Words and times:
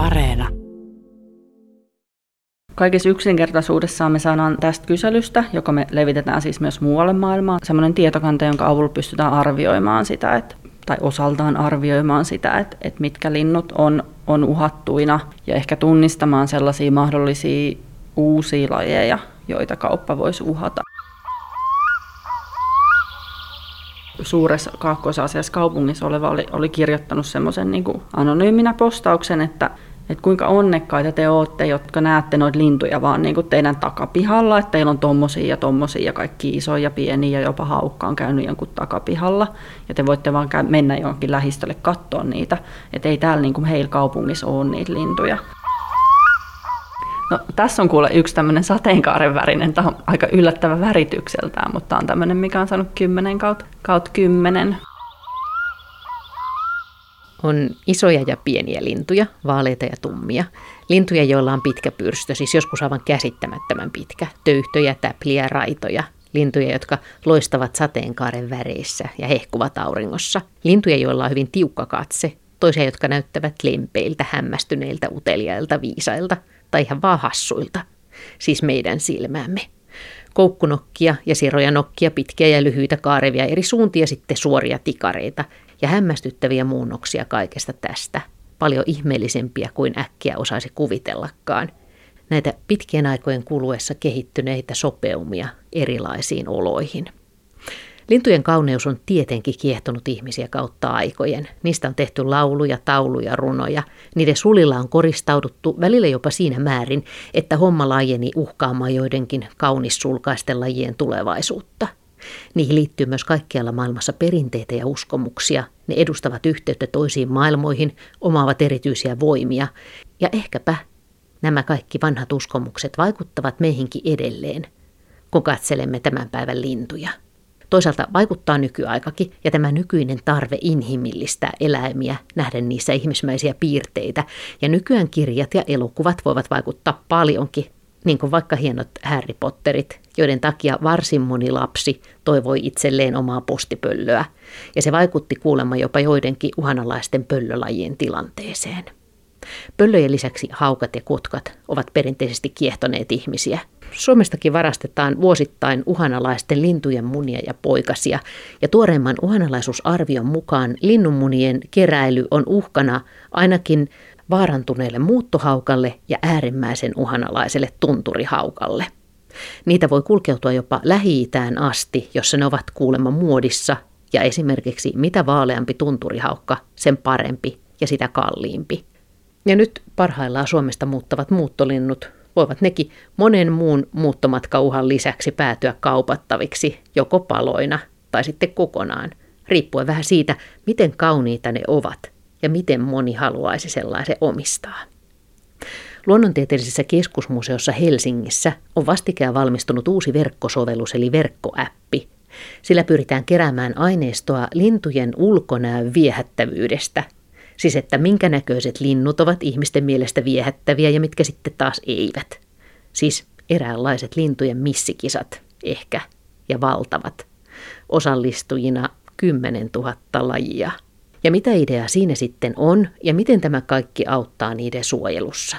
Areena. 0.00 0.48
Kaikessa 2.74 3.08
yksinkertaisuudessaan 3.08 4.12
me 4.12 4.18
saadaan 4.18 4.56
tästä 4.60 4.86
kyselystä, 4.86 5.44
joka 5.52 5.72
me 5.72 5.86
levitetään 5.90 6.42
siis 6.42 6.60
myös 6.60 6.80
muualle 6.80 7.12
maailmaan, 7.12 7.60
semmoinen 7.62 7.94
tietokanta, 7.94 8.44
jonka 8.44 8.66
avulla 8.66 8.88
pystytään 8.88 9.32
arvioimaan 9.32 10.06
sitä, 10.06 10.36
että, 10.36 10.54
tai 10.86 10.96
osaltaan 11.00 11.56
arvioimaan 11.56 12.24
sitä, 12.24 12.58
että, 12.58 12.76
että 12.80 13.00
mitkä 13.00 13.32
linnut 13.32 13.72
on, 13.78 14.02
on 14.26 14.44
uhattuina 14.44 15.20
ja 15.46 15.54
ehkä 15.54 15.76
tunnistamaan 15.76 16.48
sellaisia 16.48 16.92
mahdollisia 16.92 17.78
uusia 18.16 18.68
lajeja, 18.70 19.18
joita 19.48 19.76
kauppa 19.76 20.18
voisi 20.18 20.42
uhata. 20.42 20.82
Suuressa 24.22 24.70
kaakkois 24.78 25.16
kaupungissa 25.50 26.06
oleva 26.06 26.30
oli, 26.30 26.46
oli 26.52 26.68
kirjoittanut 26.68 27.26
semmoisen 27.26 27.70
niin 27.70 27.84
anonyyminä 28.16 28.74
postauksen, 28.74 29.40
että 29.40 29.70
että 30.10 30.22
kuinka 30.22 30.46
onnekkaita 30.46 31.12
te 31.12 31.28
olette, 31.28 31.66
jotka 31.66 32.00
näette 32.00 32.36
noita 32.36 32.58
lintuja 32.58 33.00
vaan 33.00 33.22
niin 33.22 33.34
kuin 33.34 33.46
teidän 33.46 33.76
takapihalla, 33.76 34.58
että 34.58 34.70
teillä 34.70 34.90
on 34.90 34.98
tommosia 34.98 35.46
ja 35.46 35.56
tommosia 35.56 36.04
ja 36.04 36.12
kaikki 36.12 36.50
isoja 36.50 36.82
ja 36.82 36.90
pieniä 36.90 37.40
ja 37.40 37.46
jopa 37.46 37.64
haukka 37.64 38.06
on 38.06 38.16
käynyt 38.16 38.46
jonkun 38.46 38.68
takapihalla 38.74 39.46
ja 39.88 39.94
te 39.94 40.06
voitte 40.06 40.32
vaan 40.32 40.48
mennä 40.68 40.96
johonkin 40.96 41.30
lähistölle 41.30 41.74
katsoa 41.74 42.24
niitä, 42.24 42.58
että 42.92 43.08
ei 43.08 43.18
täällä 43.18 43.42
niin 43.42 43.54
kuin 43.54 43.64
heillä 43.64 43.88
kaupungissa 43.88 44.46
ole 44.46 44.64
niitä 44.64 44.94
lintuja. 44.94 45.38
No, 47.30 47.38
tässä 47.56 47.82
on 47.82 47.88
kuule 47.88 48.10
yksi 48.14 48.34
tämmöinen 48.34 48.64
sateenkaaren 48.64 49.34
värinen, 49.34 49.74
tämä 49.74 49.88
on 49.88 49.96
aika 50.06 50.26
yllättävä 50.32 50.80
väritykseltään, 50.80 51.70
mutta 51.74 51.88
tämä 51.88 51.98
on 51.98 52.06
tämmöinen, 52.06 52.36
mikä 52.36 52.60
on 52.60 52.68
saanut 52.68 52.88
10 52.94 53.38
kautta, 53.38 53.64
kautta 53.82 54.10
10. 54.14 54.76
On 57.42 57.70
isoja 57.86 58.24
ja 58.26 58.36
pieniä 58.36 58.84
lintuja, 58.84 59.26
vaaleita 59.46 59.84
ja 59.84 59.96
tummia. 60.00 60.44
Lintuja, 60.88 61.24
joilla 61.24 61.52
on 61.52 61.62
pitkä 61.62 61.90
pyrstö, 61.90 62.34
siis 62.34 62.54
joskus 62.54 62.82
aivan 62.82 63.00
käsittämättömän 63.04 63.90
pitkä. 63.90 64.26
Töyhtöjä, 64.44 64.94
täpliä, 65.00 65.48
raitoja. 65.48 66.02
Lintuja, 66.32 66.72
jotka 66.72 66.98
loistavat 67.24 67.76
sateenkaaren 67.76 68.50
väreissä 68.50 69.08
ja 69.18 69.26
hehkuvat 69.26 69.78
auringossa. 69.78 70.40
Lintuja, 70.64 70.96
joilla 70.96 71.24
on 71.24 71.30
hyvin 71.30 71.50
tiukka 71.50 71.86
katse. 71.86 72.36
Toisia, 72.60 72.84
jotka 72.84 73.08
näyttävät 73.08 73.54
lempeiltä, 73.62 74.26
hämmästyneiltä, 74.30 75.08
uteliailta, 75.10 75.80
viisailta 75.80 76.36
tai 76.70 76.82
ihan 76.82 77.02
vaan 77.02 77.18
hassuilta. 77.18 77.80
Siis 78.38 78.62
meidän 78.62 79.00
silmäämme 79.00 79.60
koukkunokkia 80.34 81.14
ja 81.26 81.34
siroja 81.34 81.70
nokkia, 81.70 82.10
pitkiä 82.10 82.48
ja 82.48 82.64
lyhyitä 82.64 82.96
kaarevia 82.96 83.44
eri 83.44 83.62
suuntia, 83.62 84.06
sitten 84.06 84.36
suoria 84.36 84.78
tikareita, 84.78 85.44
ja 85.82 85.88
hämmästyttäviä 85.88 86.64
muunnoksia 86.64 87.24
kaikesta 87.24 87.72
tästä, 87.72 88.20
paljon 88.58 88.84
ihmeellisempiä 88.86 89.70
kuin 89.74 89.98
äkkiä 89.98 90.38
osaisi 90.38 90.72
kuvitellakaan. 90.74 91.72
Näitä 92.30 92.54
pitkien 92.66 93.06
aikojen 93.06 93.44
kuluessa 93.44 93.94
kehittyneitä 93.94 94.74
sopeumia 94.74 95.48
erilaisiin 95.72 96.48
oloihin. 96.48 97.04
Lintujen 98.10 98.42
kauneus 98.42 98.86
on 98.86 99.00
tietenkin 99.06 99.54
kiehtonut 99.60 100.08
ihmisiä 100.08 100.48
kautta 100.48 100.88
aikojen. 100.88 101.48
Niistä 101.62 101.88
on 101.88 101.94
tehty 101.94 102.24
lauluja, 102.24 102.78
tauluja, 102.84 103.36
runoja. 103.36 103.82
Niiden 104.16 104.36
sulilla 104.36 104.76
on 104.76 104.88
koristauduttu 104.88 105.80
välillä 105.80 106.06
jopa 106.06 106.30
siinä 106.30 106.58
määrin, 106.58 107.04
että 107.34 107.56
homma 107.56 107.88
laajeni 107.88 108.30
uhkaamaan 108.36 108.94
joidenkin 108.94 109.48
kaunissulkaisten 109.56 110.60
lajien 110.60 110.94
tulevaisuutta– 110.94 111.88
Niihin 112.54 112.74
liittyy 112.74 113.06
myös 113.06 113.24
kaikkialla 113.24 113.72
maailmassa 113.72 114.12
perinteitä 114.12 114.74
ja 114.74 114.86
uskomuksia. 114.86 115.64
Ne 115.86 115.94
edustavat 115.98 116.46
yhteyttä 116.46 116.86
toisiin 116.86 117.32
maailmoihin, 117.32 117.96
omaavat 118.20 118.62
erityisiä 118.62 119.20
voimia. 119.20 119.66
Ja 120.20 120.28
ehkäpä 120.32 120.74
nämä 121.42 121.62
kaikki 121.62 121.98
vanhat 122.02 122.32
uskomukset 122.32 122.98
vaikuttavat 122.98 123.60
meihinkin 123.60 124.02
edelleen, 124.04 124.66
kun 125.30 125.42
katselemme 125.42 126.00
tämän 126.00 126.28
päivän 126.28 126.62
lintuja. 126.62 127.10
Toisaalta 127.70 128.08
vaikuttaa 128.12 128.58
nykyaikakin 128.58 129.32
ja 129.44 129.50
tämä 129.50 129.72
nykyinen 129.72 130.18
tarve 130.24 130.58
inhimillistää 130.60 131.52
eläimiä, 131.60 132.16
nähdä 132.34 132.60
niissä 132.60 132.92
ihmismäisiä 132.92 133.54
piirteitä. 133.60 134.24
Ja 134.62 134.68
nykyään 134.68 135.10
kirjat 135.10 135.54
ja 135.54 135.64
elokuvat 135.66 136.22
voivat 136.24 136.50
vaikuttaa 136.50 137.04
paljonkin 137.08 137.66
niin 138.04 138.18
kuin 138.18 138.30
vaikka 138.30 138.56
hienot 138.56 138.88
Harry 139.02 139.34
Potterit, 139.40 140.00
joiden 140.18 140.40
takia 140.40 140.78
varsin 140.82 141.20
moni 141.20 141.50
lapsi 141.50 142.02
toivoi 142.24 142.60
itselleen 142.62 143.16
omaa 143.16 143.40
postipöllöä, 143.40 144.24
ja 144.76 144.82
se 144.82 144.92
vaikutti 144.92 145.36
kuulemma 145.36 145.76
jopa 145.76 146.00
joidenkin 146.00 146.50
uhanalaisten 146.56 147.24
pöllölajien 147.24 147.96
tilanteeseen. 147.96 148.84
Pöllöjen 149.76 150.12
lisäksi 150.12 150.48
haukat 150.52 150.96
ja 150.96 151.02
kutkat 151.04 151.58
ovat 151.68 151.86
perinteisesti 151.92 152.48
kiehtoneet 152.48 153.12
ihmisiä. 153.12 153.58
Suomestakin 153.92 154.52
varastetaan 154.52 155.20
vuosittain 155.20 155.82
uhanalaisten 155.86 156.62
lintujen 156.62 157.04
munia 157.04 157.38
ja 157.46 157.54
poikasia, 157.62 158.18
ja 158.62 158.68
tuoreimman 158.68 159.16
uhanalaisuusarvion 159.22 160.26
mukaan 160.26 160.76
linnunmunien 160.80 161.60
keräily 161.70 162.26
on 162.30 162.42
uhkana 162.46 163.00
ainakin 163.30 163.88
vaarantuneelle 164.30 164.98
muuttohaukalle 164.98 166.00
ja 166.08 166.18
äärimmäisen 166.22 166.92
uhanalaiselle 166.96 167.68
tunturihaukalle. 167.80 168.86
Niitä 169.64 169.90
voi 169.90 170.02
kulkeutua 170.02 170.52
jopa 170.52 170.80
lähi 170.84 171.30
asti, 171.58 172.10
jossa 172.14 172.36
ne 172.36 172.46
ovat 172.46 172.70
kuulemma 172.74 173.10
muodissa, 173.10 173.76
ja 174.12 174.22
esimerkiksi 174.22 174.92
mitä 174.96 175.26
vaaleampi 175.26 175.74
tunturihaukka, 175.74 176.56
sen 176.76 176.96
parempi 176.96 177.60
ja 177.80 177.86
sitä 177.86 178.08
kalliimpi. 178.08 178.84
Ja 179.46 179.56
nyt 179.56 179.82
parhaillaan 179.96 180.46
Suomesta 180.46 180.86
muuttavat 180.86 181.30
muuttolinnut 181.30 182.10
voivat 182.36 182.60
nekin 182.60 182.90
monen 183.16 183.52
muun 183.52 183.86
muuttomatkauhan 183.92 184.88
lisäksi 184.88 185.32
päätyä 185.32 185.74
kaupattaviksi, 185.80 186.80
joko 186.94 187.20
paloina 187.20 187.78
tai 188.10 188.24
sitten 188.24 188.54
kokonaan, 188.54 189.10
riippuen 189.48 189.86
vähän 189.86 190.04
siitä, 190.04 190.36
miten 190.66 190.92
kauniita 190.96 191.52
ne 191.52 191.60
ovat 191.68 192.12
ja 192.42 192.48
miten 192.48 192.80
moni 192.80 193.12
haluaisi 193.12 193.68
sellaisen 193.70 194.16
omistaa. 194.20 194.82
Luonnontieteellisessä 196.06 196.84
keskusmuseossa 196.84 197.72
Helsingissä 197.72 198.52
on 198.76 198.86
vastikään 198.86 199.34
valmistunut 199.34 199.88
uusi 199.88 200.12
verkkosovellus 200.12 200.94
eli 200.94 201.12
verkkoäppi. 201.12 202.08
Sillä 202.62 202.84
pyritään 202.84 203.24
keräämään 203.24 203.78
aineistoa 203.78 204.48
lintujen 204.54 205.12
ulkonäön 205.16 205.94
viehättävyydestä. 205.94 207.04
Siis 207.60 207.76
että 207.76 207.98
minkä 207.98 208.28
näköiset 208.28 208.80
linnut 208.80 209.20
ovat 209.20 209.42
ihmisten 209.42 209.84
mielestä 209.84 210.24
viehättäviä 210.24 210.90
ja 210.90 211.00
mitkä 211.00 211.24
sitten 211.24 211.52
taas 211.58 211.80
eivät. 211.86 212.40
Siis 212.92 213.26
eräänlaiset 213.50 214.16
lintujen 214.16 214.56
missikisat, 214.56 215.42
ehkä, 215.64 216.00
ja 216.48 216.60
valtavat. 216.60 217.26
Osallistujina 217.88 218.88
10 219.16 219.70
000 219.74 219.96
lajia. 220.14 220.70
Ja 221.24 221.30
mitä 221.30 221.52
idea 221.52 221.88
siinä 221.88 222.14
sitten 222.14 222.52
on 222.56 222.88
ja 223.04 223.14
miten 223.14 223.40
tämä 223.40 223.60
kaikki 223.60 224.04
auttaa 224.06 224.54
niiden 224.54 224.84
suojelussa? 224.84 225.56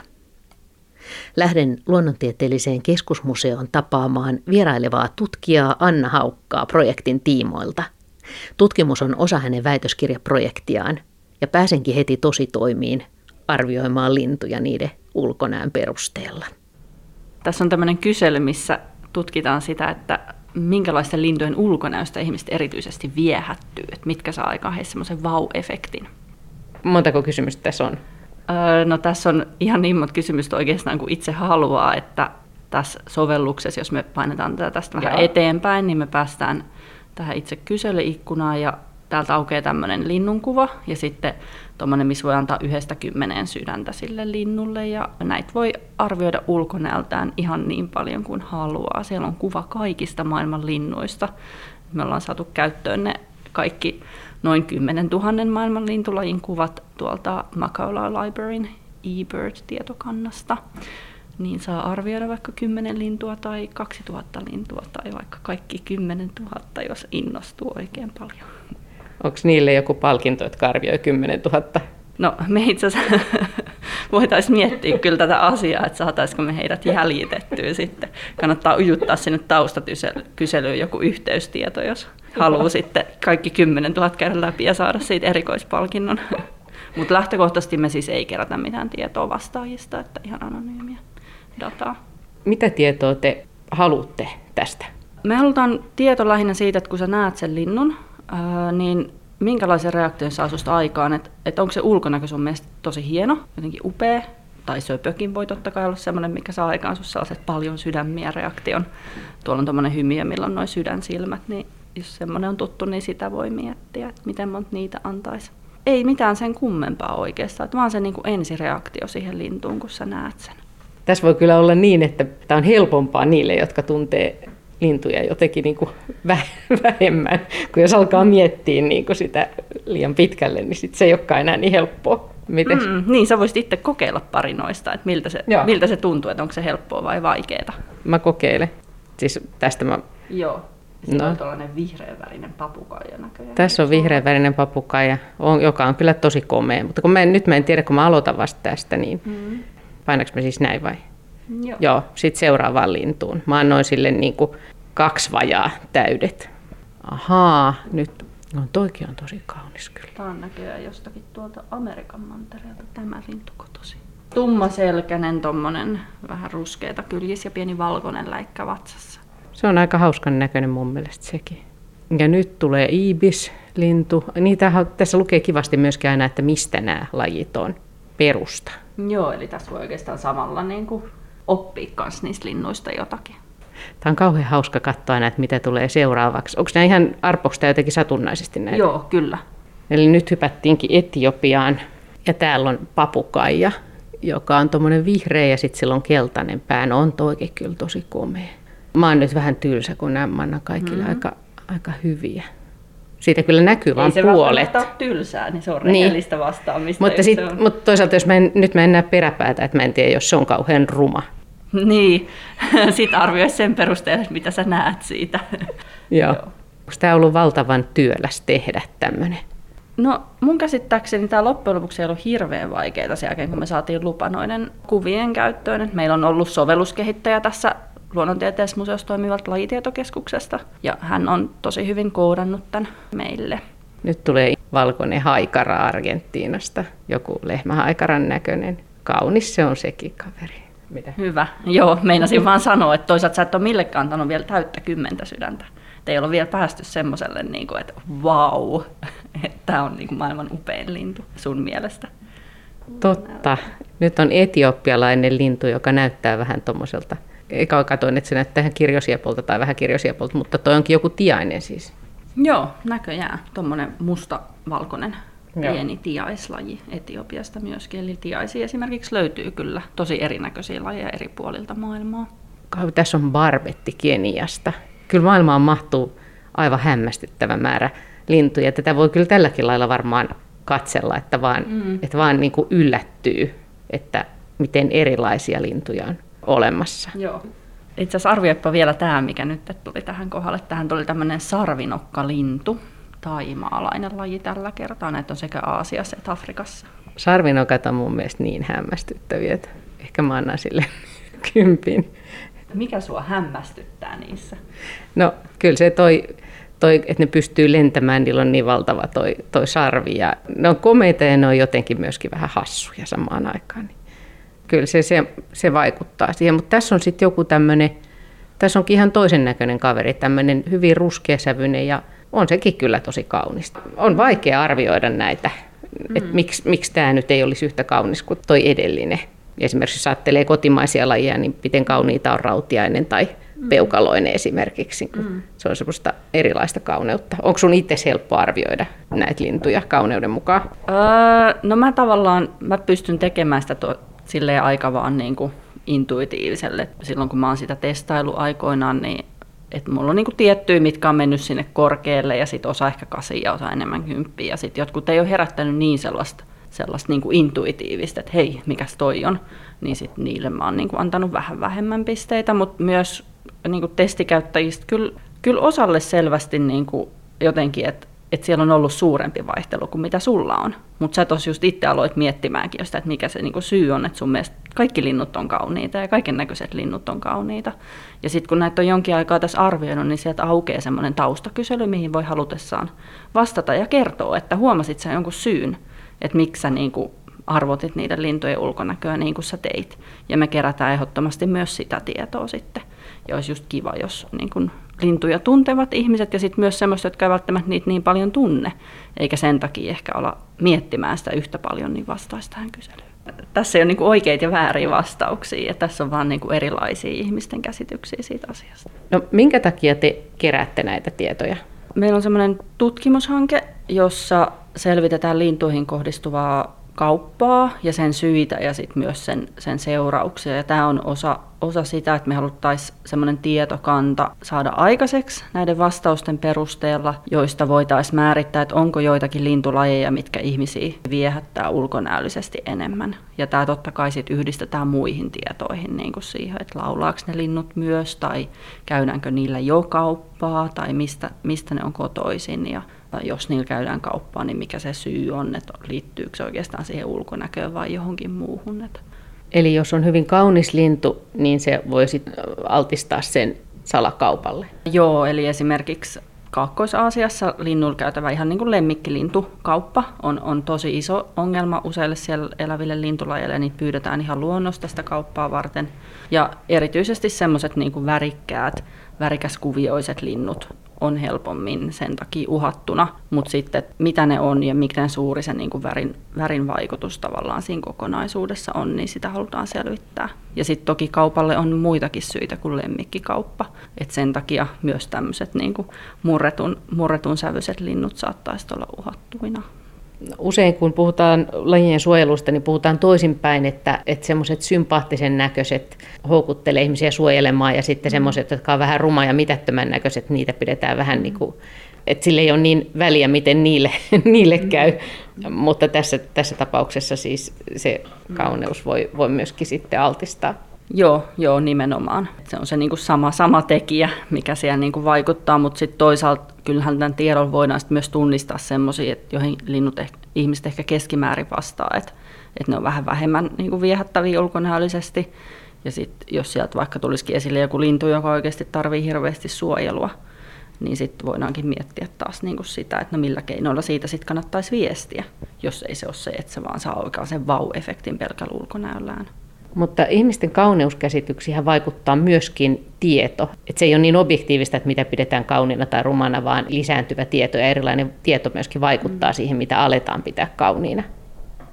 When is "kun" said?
96.90-97.00, 119.80-119.90, 127.74-127.82, 147.02-147.12, 147.84-147.96, 199.96-200.14, 223.50-223.60, 347.30-347.40, 378.50-378.60, 490.74-490.94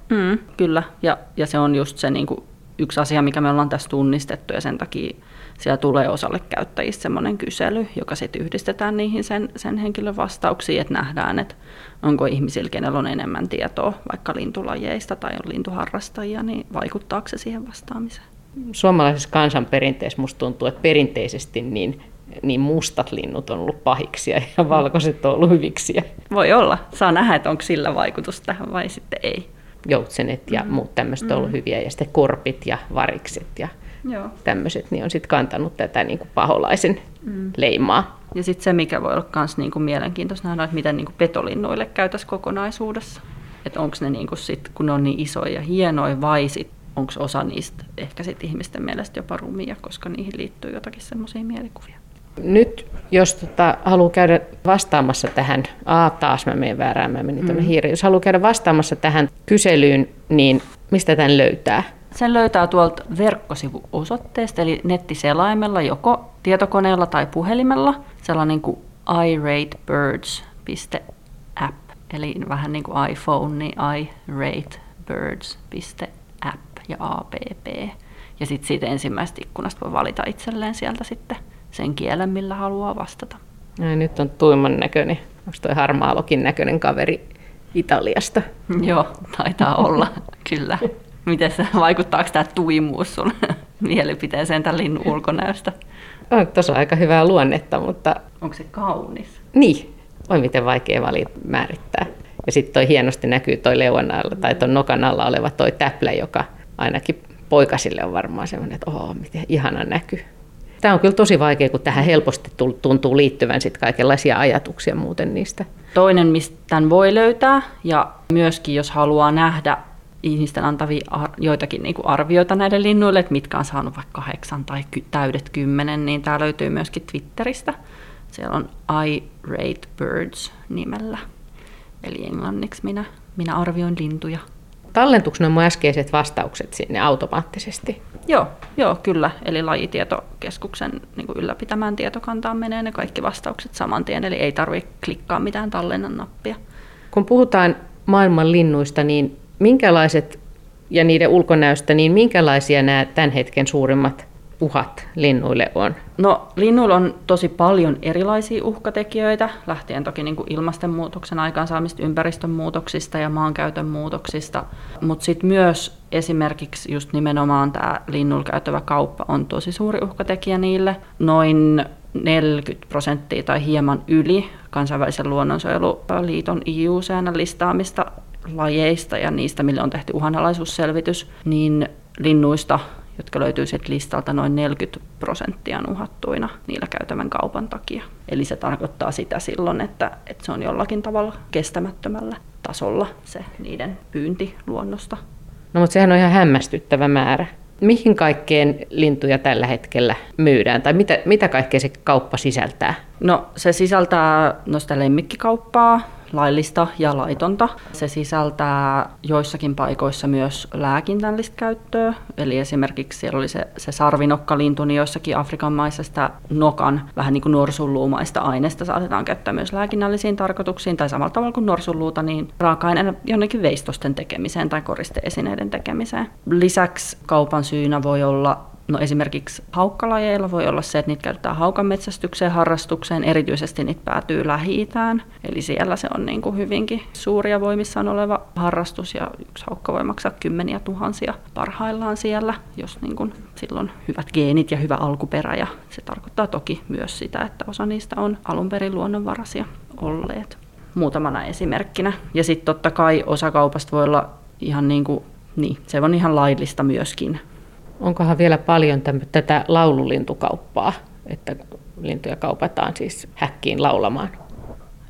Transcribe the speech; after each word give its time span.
Mm, 0.09 0.37
kyllä, 0.57 0.83
ja, 1.01 1.17
ja 1.37 1.47
se 1.47 1.59
on 1.59 1.75
just 1.75 1.97
se 1.97 2.09
niin 2.09 2.25
kuin 2.25 2.43
yksi 2.79 2.99
asia, 2.99 3.21
mikä 3.21 3.41
me 3.41 3.49
ollaan 3.49 3.69
tässä 3.69 3.89
tunnistettu, 3.89 4.53
ja 4.53 4.61
sen 4.61 4.77
takia 4.77 5.15
siellä 5.59 5.77
tulee 5.77 6.09
osalle 6.09 6.39
käyttäjistä 6.49 7.01
semmoinen 7.01 7.37
kysely, 7.37 7.87
joka 7.95 8.15
sitten 8.15 8.41
yhdistetään 8.41 8.97
niihin 8.97 9.23
sen, 9.23 9.49
sen 9.55 9.77
henkilön 9.77 10.15
vastauksiin, 10.15 10.81
että 10.81 10.93
nähdään, 10.93 11.39
että 11.39 11.55
onko 12.03 12.25
ihmisillä, 12.25 12.69
kenellä 12.69 12.99
on 12.99 13.07
enemmän 13.07 13.49
tietoa 13.49 13.93
vaikka 14.11 14.33
lintulajeista 14.35 15.15
tai 15.15 15.31
on 15.31 15.53
lintuharrastajia, 15.53 16.43
niin 16.43 16.65
vaikuttaako 16.73 17.27
se 17.27 17.37
siihen 17.37 17.67
vastaamiseen? 17.67 18.27
Suomalaisessa 18.71 19.29
kansanperinteessä 19.29 20.21
musta 20.21 20.39
tuntuu, 20.39 20.67
että 20.67 20.81
perinteisesti 20.81 21.61
niin, 21.61 22.01
niin 22.43 22.59
mustat 22.59 23.11
linnut 23.11 23.49
on 23.49 23.59
ollut 23.59 23.83
pahiksia 23.83 24.41
ja 24.57 24.69
valkoiset 24.69 25.25
on 25.25 25.35
ollut 25.35 25.49
hyviksiä. 25.49 26.03
Voi 26.31 26.53
olla. 26.53 26.77
Saa 26.93 27.11
nähdä, 27.11 27.35
että 27.35 27.49
onko 27.49 27.61
sillä 27.61 27.95
vaikutus 27.95 28.41
tähän 28.41 28.71
vai 28.71 28.89
sitten 28.89 29.19
ei. 29.23 29.49
Joutsenet 29.87 30.51
ja 30.51 30.63
mm. 30.63 30.71
muut 30.71 30.95
tämmöiset 30.95 31.31
on 31.31 31.37
ollut 31.37 31.51
mm. 31.51 31.57
hyviä 31.57 31.81
ja 31.81 31.89
sitten 31.89 32.09
korpit 32.11 32.65
ja 32.65 32.77
varikset 32.93 33.59
ja 33.59 33.67
Joo. 34.09 34.27
tämmöiset, 34.43 34.91
niin 34.91 35.03
on 35.03 35.11
sitten 35.11 35.29
kantanut 35.29 35.77
tätä 35.77 36.03
niin 36.03 36.19
kuin 36.19 36.29
paholaisen 36.35 36.99
mm. 37.21 37.51
leimaa. 37.57 38.18
Ja 38.35 38.43
sitten 38.43 38.63
se, 38.63 38.73
mikä 38.73 39.01
voi 39.01 39.13
olla 39.13 39.25
myös 39.35 39.57
niin 39.57 39.71
kuin 39.71 39.83
mielenkiintoista 39.83 40.47
nähdä, 40.47 40.63
että 40.63 40.75
miten 40.75 40.97
niin 40.97 41.05
kuin 41.05 41.15
petolinnoille 41.17 41.85
käytäisiin 41.85 42.29
kokonaisuudessa. 42.29 43.21
Että 43.65 43.81
onko 43.81 43.97
ne, 44.01 44.09
niin 44.09 44.27
kuin 44.27 44.39
sit, 44.39 44.71
kun 44.73 44.85
ne 44.85 44.91
on 44.91 45.03
niin 45.03 45.19
isoja 45.19 45.53
ja 45.53 45.61
hienoja, 45.61 46.21
vai 46.21 46.49
sit, 46.49 46.69
onko 46.95 47.13
osa 47.19 47.43
niistä 47.43 47.85
ehkä 47.97 48.23
sit 48.23 48.43
ihmisten 48.43 48.83
mielestä 48.83 49.19
jopa 49.19 49.37
rumia, 49.37 49.75
koska 49.81 50.09
niihin 50.09 50.33
liittyy 50.37 50.71
jotakin 50.71 51.01
semmoisia 51.01 51.43
mielikuvia. 51.43 51.95
Nyt, 52.43 52.87
jos 53.11 53.35
tota, 53.35 53.77
haluaa 53.85 54.09
käydä 54.09 54.39
vastaamassa 54.65 55.27
tähän, 55.27 55.63
a 55.85 56.09
taas 56.09 56.45
mä 56.45 56.53
menen 56.53 56.77
väärään, 56.77 57.11
mä 57.11 57.23
menin 57.23 57.45
tuonne 57.45 57.61
mm. 57.61 57.67
hiiriin. 57.67 57.89
Jos 57.89 58.03
haluaa 58.03 58.19
käydä 58.19 58.41
vastaamassa 58.41 58.95
tähän 58.95 59.29
kyselyyn, 59.45 60.09
niin 60.29 60.61
mistä 60.91 61.15
tämän 61.15 61.37
löytää? 61.37 61.83
Sen 62.11 62.33
löytää 62.33 62.67
tuolta 62.67 63.03
verkkosivuosoitteesta, 63.17 64.61
eli 64.61 64.81
nettiselaimella, 64.83 65.81
joko 65.81 66.31
tietokoneella 66.43 67.05
tai 67.05 67.25
puhelimella, 67.25 68.03
sellainen 68.21 68.61
kuin 68.61 68.77
iratebirds.app, 69.33 71.89
eli 72.13 72.35
vähän 72.49 72.71
niin 72.71 72.83
kuin 72.83 73.09
iPhone, 73.09 73.55
niin 73.55 73.75
iratebirds.app 74.27 76.61
ja 76.89 76.97
app. 76.99 77.33
Ja 78.39 78.45
sitten 78.45 78.67
siitä 78.67 78.85
ensimmäisestä 78.85 79.41
ikkunasta 79.43 79.85
voi 79.85 79.91
valita 79.91 80.23
itselleen 80.25 80.75
sieltä 80.75 81.03
sitten 81.03 81.37
sen 81.71 81.95
kielen, 81.95 82.29
millä 82.29 82.55
haluaa 82.55 82.95
vastata. 82.95 83.37
Ja 83.79 83.95
nyt 83.95 84.19
on 84.19 84.29
tuiman 84.29 84.77
näköinen, 84.77 85.19
onko 85.39 85.57
toi 85.61 85.75
harmaalokin 85.75 86.43
näköinen 86.43 86.79
kaveri 86.79 87.29
Italiasta? 87.75 88.41
Joo, 88.89 89.07
taitaa 89.37 89.75
olla, 89.75 90.07
kyllä. 90.49 90.77
Miten 91.25 91.51
se, 91.51 91.67
vaikuttaako 91.73 92.29
tämä 92.33 92.45
tuimuus 92.55 93.15
sun 93.15 93.31
mielipiteeseen 93.79 94.63
tämän 94.63 94.77
linnun 94.77 95.07
ulkonäöstä? 95.07 95.71
On 96.31 96.47
tuossa 96.47 96.73
aika 96.73 96.95
hyvää 96.95 97.25
luonnetta, 97.27 97.79
mutta... 97.79 98.15
Onko 98.41 98.55
se 98.55 98.65
kaunis? 98.71 99.41
Niin, 99.53 99.93
oi 100.29 100.39
miten 100.39 100.65
vaikea 100.65 101.01
valita 101.01 101.31
määrittää. 101.47 102.05
Ja 102.45 102.51
sitten 102.51 102.73
toi 102.73 102.87
hienosti 102.87 103.27
näkyy 103.27 103.57
toi 103.57 103.79
leuan 103.79 104.11
alla, 104.11 104.35
tai 104.41 104.55
tuon 104.55 104.73
nokan 104.73 105.03
alla 105.03 105.25
oleva 105.25 105.49
toi 105.49 105.71
täplä, 105.71 106.11
joka 106.11 106.43
ainakin 106.77 107.23
poikasille 107.49 108.03
on 108.03 108.13
varmaan 108.13 108.47
semmoinen, 108.47 108.75
että 108.75 108.91
oho, 108.91 109.13
miten 109.13 109.45
ihana 109.49 109.83
näkyy. 109.83 110.19
Tämä 110.81 110.93
on 110.93 110.99
kyllä 110.99 111.13
tosi 111.13 111.39
vaikea, 111.39 111.69
kun 111.69 111.79
tähän 111.79 112.05
helposti 112.05 112.51
tuntuu 112.81 113.17
liittyvän 113.17 113.61
sit 113.61 113.77
kaikenlaisia 113.77 114.39
ajatuksia 114.39 114.95
muuten 114.95 115.33
niistä. 115.33 115.65
Toinen, 115.93 116.27
mistä 116.27 116.57
tämän 116.69 116.89
voi 116.89 117.13
löytää, 117.13 117.61
ja 117.83 118.11
myöskin 118.33 118.75
jos 118.75 118.91
haluaa 118.91 119.31
nähdä 119.31 119.77
ihmisten 120.23 120.63
antavia 120.63 121.01
ar- 121.09 121.31
joitakin 121.37 121.83
niin 121.83 121.95
kuin 121.95 122.07
arvioita 122.07 122.55
näille 122.55 122.81
linnuille, 122.81 123.19
että 123.19 123.31
mitkä 123.31 123.57
on 123.57 123.65
saanut 123.65 123.95
vaikka 123.95 124.21
kahdeksan 124.21 124.65
tai 124.65 124.83
ky- 124.91 125.05
täydet 125.11 125.49
kymmenen, 125.49 126.05
niin 126.05 126.21
tämä 126.21 126.39
löytyy 126.39 126.69
myöskin 126.69 127.03
Twitteristä. 127.11 127.73
Siellä 128.31 128.55
on 128.55 128.69
I 129.07 129.23
Rate 129.43 129.87
Birds 129.97 130.53
nimellä, 130.69 131.17
eli 132.03 132.25
englanniksi 132.25 132.81
minä, 132.83 133.05
minä 133.37 133.55
arvioin 133.55 133.95
lintuja. 133.99 134.39
Tallentuuko 134.93 135.37
nuo 135.49 135.63
äskeiset 135.63 136.13
vastaukset 136.13 136.73
sinne 136.73 136.99
automaattisesti? 136.99 138.01
Joo, 138.27 138.47
joo, 138.77 138.95
kyllä. 139.03 139.31
Eli 139.45 139.61
lajitietokeskuksen 139.63 141.01
niin 141.15 141.27
kuin 141.27 141.37
ylläpitämään 141.37 141.95
tietokantaan 141.95 142.57
menee 142.57 142.83
ne 142.83 142.91
kaikki 142.91 143.21
vastaukset 143.21 143.75
saman 143.75 144.05
tien, 144.05 144.23
eli 144.23 144.35
ei 144.35 144.51
tarvitse 144.51 144.89
klikkaa 145.05 145.39
mitään 145.39 145.69
tallennan 145.69 146.17
nappia. 146.17 146.55
Kun 147.11 147.25
puhutaan 147.25 147.75
maailman 148.05 148.51
linnuista, 148.51 149.03
niin 149.03 149.39
minkälaiset 149.59 150.39
ja 150.89 151.03
niiden 151.03 151.29
ulkonäöstä, 151.29 151.93
niin 151.93 152.11
minkälaisia 152.11 152.83
nämä 152.83 153.05
tämän 153.05 153.31
hetken 153.31 153.67
suurimmat 153.67 154.27
uhat 154.61 155.07
linnuille 155.15 155.71
on? 155.75 155.95
No 156.17 156.47
linnuilla 156.55 156.95
on 156.95 157.15
tosi 157.27 157.47
paljon 157.49 157.97
erilaisia 158.01 158.63
uhkatekijöitä, 158.63 159.49
lähtien 159.67 160.03
toki 160.03 160.23
niin 160.23 160.35
kuin 160.35 160.53
ilmastonmuutoksen 160.53 161.39
aikaansaamista, 161.39 162.03
ympäristön 162.03 162.49
muutoksista 162.49 163.17
ja 163.17 163.29
maankäytön 163.29 163.85
muutoksista, 163.85 164.63
mutta 165.01 165.25
sitten 165.25 165.47
myös 165.47 165.99
esimerkiksi 166.11 166.93
just 166.93 167.13
nimenomaan 167.13 167.71
tämä 167.71 168.01
linnulla 168.07 168.43
käytävä 168.43 168.81
kauppa 168.81 169.25
on 169.27 169.45
tosi 169.45 169.71
suuri 169.71 169.99
uhkatekijä 170.03 170.57
niille. 170.57 170.95
Noin 171.19 171.85
40 172.13 172.87
prosenttia 172.89 173.43
tai 173.43 173.65
hieman 173.65 174.03
yli 174.07 174.49
kansainvälisen 174.69 175.29
luonnonsuojeluliiton 175.29 176.61
IUCN 176.67 177.31
listaamista 177.33 178.05
lajeista 178.53 179.17
ja 179.17 179.31
niistä, 179.31 179.63
millä 179.63 179.83
on 179.83 179.89
tehty 179.89 180.13
uhanalaisuusselvitys, 180.13 181.29
niin 181.45 181.89
linnuista 182.19 182.79
jotka 183.19 183.39
löytyy 183.39 183.65
sieltä 183.65 183.89
listalta 183.89 184.33
noin 184.33 184.55
40 184.55 184.99
prosenttia 185.19 185.81
uhattuina 185.89 186.49
niillä 186.67 186.87
käytävän 186.99 187.29
kaupan 187.29 187.69
takia. 187.69 188.03
Eli 188.29 188.45
se 188.45 188.55
tarkoittaa 188.55 189.11
sitä 189.11 189.39
silloin, 189.39 189.81
että, 189.81 190.11
että 190.27 190.45
se 190.45 190.51
on 190.51 190.63
jollakin 190.63 191.01
tavalla 191.01 191.33
kestämättömällä 191.51 192.37
tasolla 192.63 193.07
se 193.23 193.45
niiden 193.59 193.97
pyynti 194.11 194.55
luonnosta. 194.67 195.17
No 195.73 195.81
mutta 195.81 195.93
sehän 195.93 196.11
on 196.11 196.17
ihan 196.17 196.31
hämmästyttävä 196.31 197.07
määrä. 197.07 197.45
Mihin 197.81 198.15
kaikkeen 198.15 198.79
lintuja 198.89 199.37
tällä 199.37 199.67
hetkellä 199.67 200.15
myydään, 200.37 200.81
tai 200.81 200.93
mitä, 200.93 201.19
mitä 201.25 201.47
kaikkea 201.47 201.79
se 201.79 201.91
kauppa 202.03 202.37
sisältää? 202.37 202.93
No 203.19 203.45
se 203.55 203.73
sisältää 203.73 204.55
no 204.65 204.79
sitä 204.79 204.99
lemmikkikauppaa, 204.99 206.01
laillista 206.33 206.87
ja 206.99 207.17
laitonta. 207.17 207.69
Se 207.91 208.07
sisältää 208.07 209.09
joissakin 209.23 209.75
paikoissa 209.75 210.27
myös 210.27 210.67
lääkintällistä 210.73 211.55
käyttöä, 211.55 212.13
eli 212.37 212.57
esimerkiksi 212.57 213.19
siellä 213.19 213.37
oli 213.37 213.47
se, 213.47 213.67
se 213.77 213.91
sarvinokkalintu, 213.91 214.85
niin 214.85 214.97
joissakin 214.97 215.37
Afrikan 215.37 215.73
maissa 215.73 216.03
sitä 216.03 216.29
nokan 216.49 217.09
vähän 217.15 217.33
niin 217.33 217.41
kuin 217.41 217.51
norsunluumaista 217.51 218.41
aineesta 218.41 218.85
saatetaan 218.85 219.25
käyttää 219.25 219.53
myös 219.53 219.73
lääkinnällisiin 219.73 220.35
tarkoituksiin, 220.35 220.97
tai 220.97 221.09
samalla 221.09 221.29
tavalla 221.29 221.53
kuin 221.53 221.65
norsunluuta, 221.65 222.23
niin 222.23 222.47
raaka-aineena 222.59 223.13
jonnekin 223.25 223.61
veistosten 223.61 224.15
tekemiseen 224.15 224.69
tai 224.69 224.81
koristeesineiden 224.81 225.69
tekemiseen. 225.69 226.27
Lisäksi 226.49 227.17
kaupan 227.25 227.63
syynä 227.63 228.03
voi 228.03 228.23
olla 228.23 228.68
No 228.89 228.99
esimerkiksi 228.99 229.63
haukkalajeilla 229.71 230.51
voi 230.51 230.67
olla 230.67 230.81
se, 230.81 230.99
että 230.99 231.11
niitä 231.11 231.21
käytetään 231.21 231.55
haukan 231.55 231.85
metsästykseen, 231.85 232.51
harrastukseen, 232.51 233.23
erityisesti 233.23 233.83
niitä 233.83 234.01
päätyy 234.05 234.47
lähi 234.47 234.89
Eli 235.43 235.61
siellä 235.61 235.95
se 235.95 236.07
on 236.15 236.25
niin 236.25 236.41
kuin 236.41 236.57
hyvinkin 236.57 237.01
suuria 237.13 237.61
voimissaan 237.61 238.07
oleva 238.07 238.41
harrastus 238.55 239.13
ja 239.13 239.31
yksi 239.49 239.65
haukka 239.69 239.93
voi 239.93 240.03
maksaa 240.03 240.31
kymmeniä 240.39 240.79
tuhansia 240.79 241.33
parhaillaan 241.53 242.17
siellä, 242.17 242.53
jos 242.77 243.01
niin 243.01 243.15
kuin 243.15 243.33
silloin 243.55 243.91
hyvät 244.07 244.31
geenit 244.33 244.71
ja 244.71 244.77
hyvä 244.77 244.95
alkuperä. 244.95 245.55
Ja 245.55 245.67
se 245.89 246.01
tarkoittaa 246.01 246.47
toki 246.47 246.81
myös 246.87 247.19
sitä, 247.19 247.41
että 247.41 247.65
osa 247.67 247.85
niistä 247.85 248.21
on 248.21 248.37
alun 248.43 248.69
perin 248.69 248.95
luonnonvaraisia 248.95 249.65
olleet. 250.01 250.57
Muutamana 250.95 251.45
esimerkkinä. 251.45 252.13
Ja 252.33 252.43
sitten 252.43 252.65
totta 252.65 252.91
kai 252.91 253.23
osa 253.25 253.51
kaupasta 253.51 253.91
voi 253.91 254.03
olla 254.03 254.29
ihan 254.59 254.87
niin 254.87 255.03
kuin, 255.03 255.23
niin, 255.55 255.77
se 255.87 256.01
on 256.01 256.13
ihan 256.13 256.35
laillista 256.35 256.83
myöskin 256.83 257.39
onkohan 257.99 258.37
vielä 258.37 258.57
paljon 258.57 259.01
täm, 259.01 259.19
tätä 259.31 259.65
laululintukauppaa, 259.67 260.93
että 261.25 261.55
lintuja 262.01 262.35
kaupataan 262.35 262.95
siis 262.95 263.27
häkkiin 263.35 263.83
laulamaan? 263.83 264.29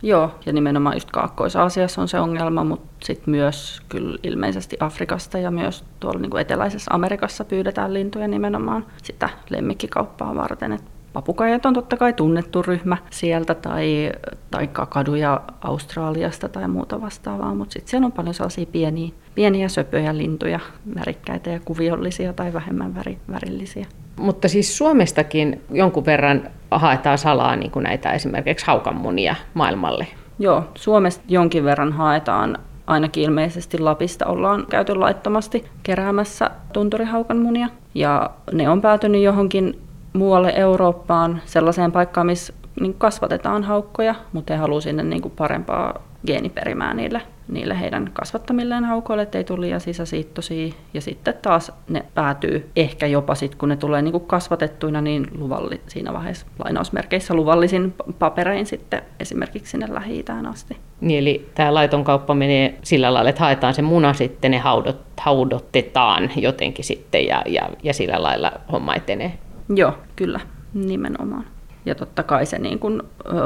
Joo, 0.02 0.32
ja 0.45 0.54
nimenomaan 0.54 0.95
just 0.95 1.12
Kaakkois-Aasiassa 1.12 2.02
on 2.02 2.08
se 2.08 2.19
ongelma, 2.19 2.63
mutta 2.63 3.06
sitten 3.06 3.32
myös 3.32 3.82
kyllä 3.89 4.17
ilmeisesti 4.23 4.78
Afrikasta 4.80 5.38
ja 5.38 5.52
myös 5.52 5.84
tuolla 5.99 6.19
niin 6.19 6.30
kuin 6.30 6.41
eteläisessä 6.41 6.91
Amerikassa 6.93 7.45
pyydetään 7.45 7.93
lintuja 7.93 8.28
nimenomaan 8.28 8.86
sitä 9.04 9.30
lemmikkikauppaa 9.49 10.36
varten. 10.36 10.71
Et 10.71 10.84
papukajat 11.13 11.65
on 11.65 11.73
totta 11.73 11.97
kai 11.97 12.13
tunnettu 12.13 12.62
ryhmä 12.62 12.97
sieltä 13.10 13.56
tai, 13.56 14.12
tai 14.52 14.67
kakaduja 14.67 15.41
Australiasta 15.62 16.49
tai 16.49 16.67
muuta 16.67 17.02
vastaavaa, 17.02 17.56
mutta 17.56 17.73
sitten 17.73 17.89
siellä 17.89 18.06
on 18.06 18.12
paljon 18.12 18.34
sellaisia 18.34 18.65
pieniä, 18.65 19.10
pieniä 19.39 19.67
söpöjä 19.67 20.17
lintuja, 20.17 20.60
värikkäitä 20.95 21.49
ja 21.49 21.60
kuviollisia 21.65 22.34
tai 22.34 22.54
vähemmän 22.54 22.95
väri, 22.95 23.17
värillisiä. 23.32 23.86
Mutta 24.15 24.47
siis 24.47 24.78
Suomestakin 24.78 25.62
jonkun 25.71 26.06
verran 26.06 26.49
haetaan 26.71 27.17
salaa 27.17 27.56
niin 27.56 27.71
kuin 27.71 27.84
näitä 27.84 28.12
esimerkiksi 28.12 28.65
haukanmunia 28.65 29.36
maailmalle. 29.54 30.08
Joo, 30.39 30.63
Suomesta 30.75 31.23
jonkin 31.28 31.63
verran 31.63 31.93
haetaan 31.93 32.58
ainakin 32.88 33.23
ilmeisesti 33.23 33.78
Lapista 33.78 34.25
ollaan 34.25 34.65
käyty 34.69 34.95
laittomasti 34.95 35.65
keräämässä 35.84 36.52
tunturihaukanmunia. 36.73 37.69
Ja 37.95 38.30
ne 38.52 38.69
on 38.69 38.82
päätynyt 38.82 39.21
johonkin 39.21 39.82
muualle 40.13 40.54
Eurooppaan 40.56 41.41
sellaiseen 41.45 41.91
paikkaan, 41.91 42.28
missä 42.28 42.54
niin 42.80 42.93
kasvatetaan 42.93 43.63
haukkoja, 43.63 44.15
mutta 44.34 44.54
he 44.54 44.60
haluavat 44.60 44.84
sinne 44.84 45.04
niin 45.04 45.21
kuin 45.21 45.34
parempaa 45.38 46.02
geeniperimää 46.28 46.93
niille, 46.93 47.21
niille 47.50 47.80
heidän 47.80 48.10
kasvattamilleen 48.14 48.84
haukoille, 48.84 49.24
ettei 49.24 49.44
tule 49.44 49.62
liian 49.62 49.82
sisäsiittoisia. 49.82 50.74
Ja 50.94 51.02
sitten 51.02 51.34
taas 51.42 51.72
ne 51.90 52.06
päätyy 52.14 52.70
ehkä 52.76 53.08
jopa 53.08 53.36
sitten, 53.36 53.58
kun 53.58 53.70
ne 53.70 53.76
tulee 53.76 54.02
niin 54.02 54.12
kuin 54.12 54.26
kasvatettuina, 54.26 55.02
niin 55.02 55.28
luvalli, 55.38 55.82
siinä 55.88 56.14
vaiheessa 56.14 56.46
lainausmerkeissä 56.64 57.34
luvallisin 57.34 57.94
paperein 58.20 58.66
sitten 58.66 59.02
esimerkiksi 59.20 59.72
sinne 59.72 59.88
lähi 59.90 60.26
asti. 60.50 60.78
Niin, 61.02 61.20
eli 61.20 61.50
tämä 61.56 61.74
laiton 61.74 62.04
kauppa 62.04 62.34
menee 62.34 62.80
sillä 62.84 63.14
lailla, 63.14 63.30
että 63.30 63.44
haetaan 63.44 63.74
se 63.74 63.82
muna 63.82 64.14
sitten, 64.14 64.52
ne 64.52 64.58
haudot, 64.58 65.02
haudotetaan 65.22 66.32
jotenkin 66.36 66.86
sitten 66.86 67.26
ja, 67.26 67.42
ja, 67.48 67.70
ja 67.84 67.94
sillä 67.94 68.24
lailla 68.24 68.52
homma 68.72 68.96
etenee. 68.96 69.34
Joo, 69.76 69.94
kyllä, 70.16 70.40
nimenomaan. 70.74 71.46
Ja 71.86 71.96
totta 71.96 72.24
kai 72.24 72.46
se 72.46 72.60
niin 72.60 72.80
kun, 72.80 73.04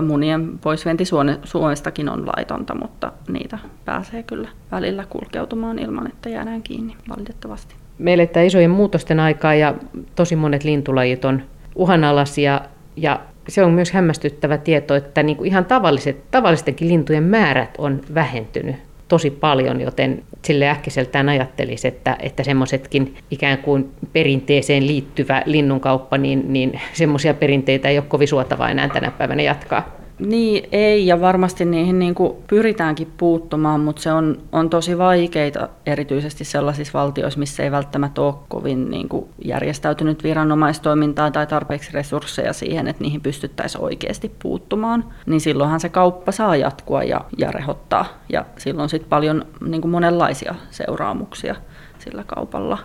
munien 0.08 0.60
poisvienti 0.60 1.04
Suomestakin 1.44 2.10
on 2.10 2.28
laitonta, 2.28 2.76
mutta 2.76 3.12
niitä 3.28 3.60
pääsee 3.86 4.24
kyllä 4.24 4.50
välillä 4.72 5.06
kulkeutumaan 5.10 5.80
ilman, 5.80 6.08
että 6.08 6.30
jäädään 6.30 6.64
kiinni 6.64 6.96
valitettavasti. 7.10 7.76
Meille 7.98 8.28
tämä 8.28 8.44
isojen 8.44 8.72
muutosten 8.72 9.20
aikaa 9.20 9.54
ja 9.54 9.74
tosi 10.16 10.36
monet 10.36 10.64
lintulajit 10.64 11.26
on 11.26 11.42
uhanalaisia 11.76 12.62
ja 12.96 13.20
se 13.48 13.64
on 13.64 13.72
myös 13.72 13.92
hämmästyttävä 13.92 14.58
tieto, 14.58 14.96
että 14.96 15.24
niin 15.24 15.38
kuin 15.38 15.48
ihan 15.48 15.66
tavalliset, 15.66 16.32
tavallistenkin 16.32 16.88
lintujen 16.88 17.24
määrät 17.24 17.70
on 17.78 18.02
vähentynyt 18.14 18.76
tosi 19.08 19.32
paljon, 19.32 19.82
joten 19.82 20.24
sille 20.46 20.70
äkkiseltään 20.70 21.30
ajattelisi, 21.30 21.88
että, 21.88 22.18
että 22.20 22.44
semmoisetkin 22.44 23.16
ikään 23.32 23.58
kuin 23.58 23.92
perinteeseen 24.14 24.88
liittyvä 24.88 25.44
linnunkauppa, 25.46 26.18
niin, 26.18 26.54
niin 26.54 26.82
semmoisia 26.94 27.34
perinteitä 27.34 27.90
ei 27.90 27.98
ole 27.98 28.06
kovin 28.08 28.28
suotavaa 28.28 28.70
enää 28.70 28.90
tänä 28.90 29.12
päivänä 29.12 29.42
jatkaa. 29.42 30.03
Niin, 30.26 30.70
ei, 30.72 31.08
ja 31.08 31.22
varmasti 31.22 31.66
niihin 31.66 32.00
niin 32.00 32.16
kuin 32.16 32.34
pyritäänkin 32.48 33.12
puuttumaan, 33.18 33.80
mutta 33.80 34.02
se 34.02 34.12
on, 34.12 34.38
on 34.52 34.70
tosi 34.70 34.98
vaikeita 34.98 35.70
erityisesti 35.86 36.44
sellaisissa 36.44 37.00
valtioissa, 37.00 37.40
missä 37.40 37.64
ei 37.64 37.72
välttämättä 37.72 38.22
ole 38.22 38.36
kovin 38.48 38.90
niin 38.90 39.10
kuin 39.10 39.26
järjestäytynyt 39.46 40.24
viranomaistoimintaa 40.24 41.32
tai 41.32 41.48
tarpeeksi 41.48 41.94
resursseja 41.94 42.54
siihen, 42.54 42.88
että 42.88 43.04
niihin 43.04 43.22
pystyttäisiin 43.22 43.84
oikeasti 43.84 44.32
puuttumaan. 44.42 45.06
Niin 45.26 45.42
silloinhan 45.42 45.80
se 45.80 45.90
kauppa 45.90 46.32
saa 46.32 46.56
jatkua 46.56 47.04
ja, 47.04 47.22
ja 47.38 47.52
rehottaa, 47.52 48.06
ja 48.30 48.46
silloin 48.58 48.90
sitten 48.90 49.10
paljon 49.10 49.46
niin 49.66 49.82
kuin 49.82 49.92
monenlaisia 49.92 50.56
seuraamuksia 50.72 51.56
sillä 52.00 52.24
kaupalla. 52.28 52.78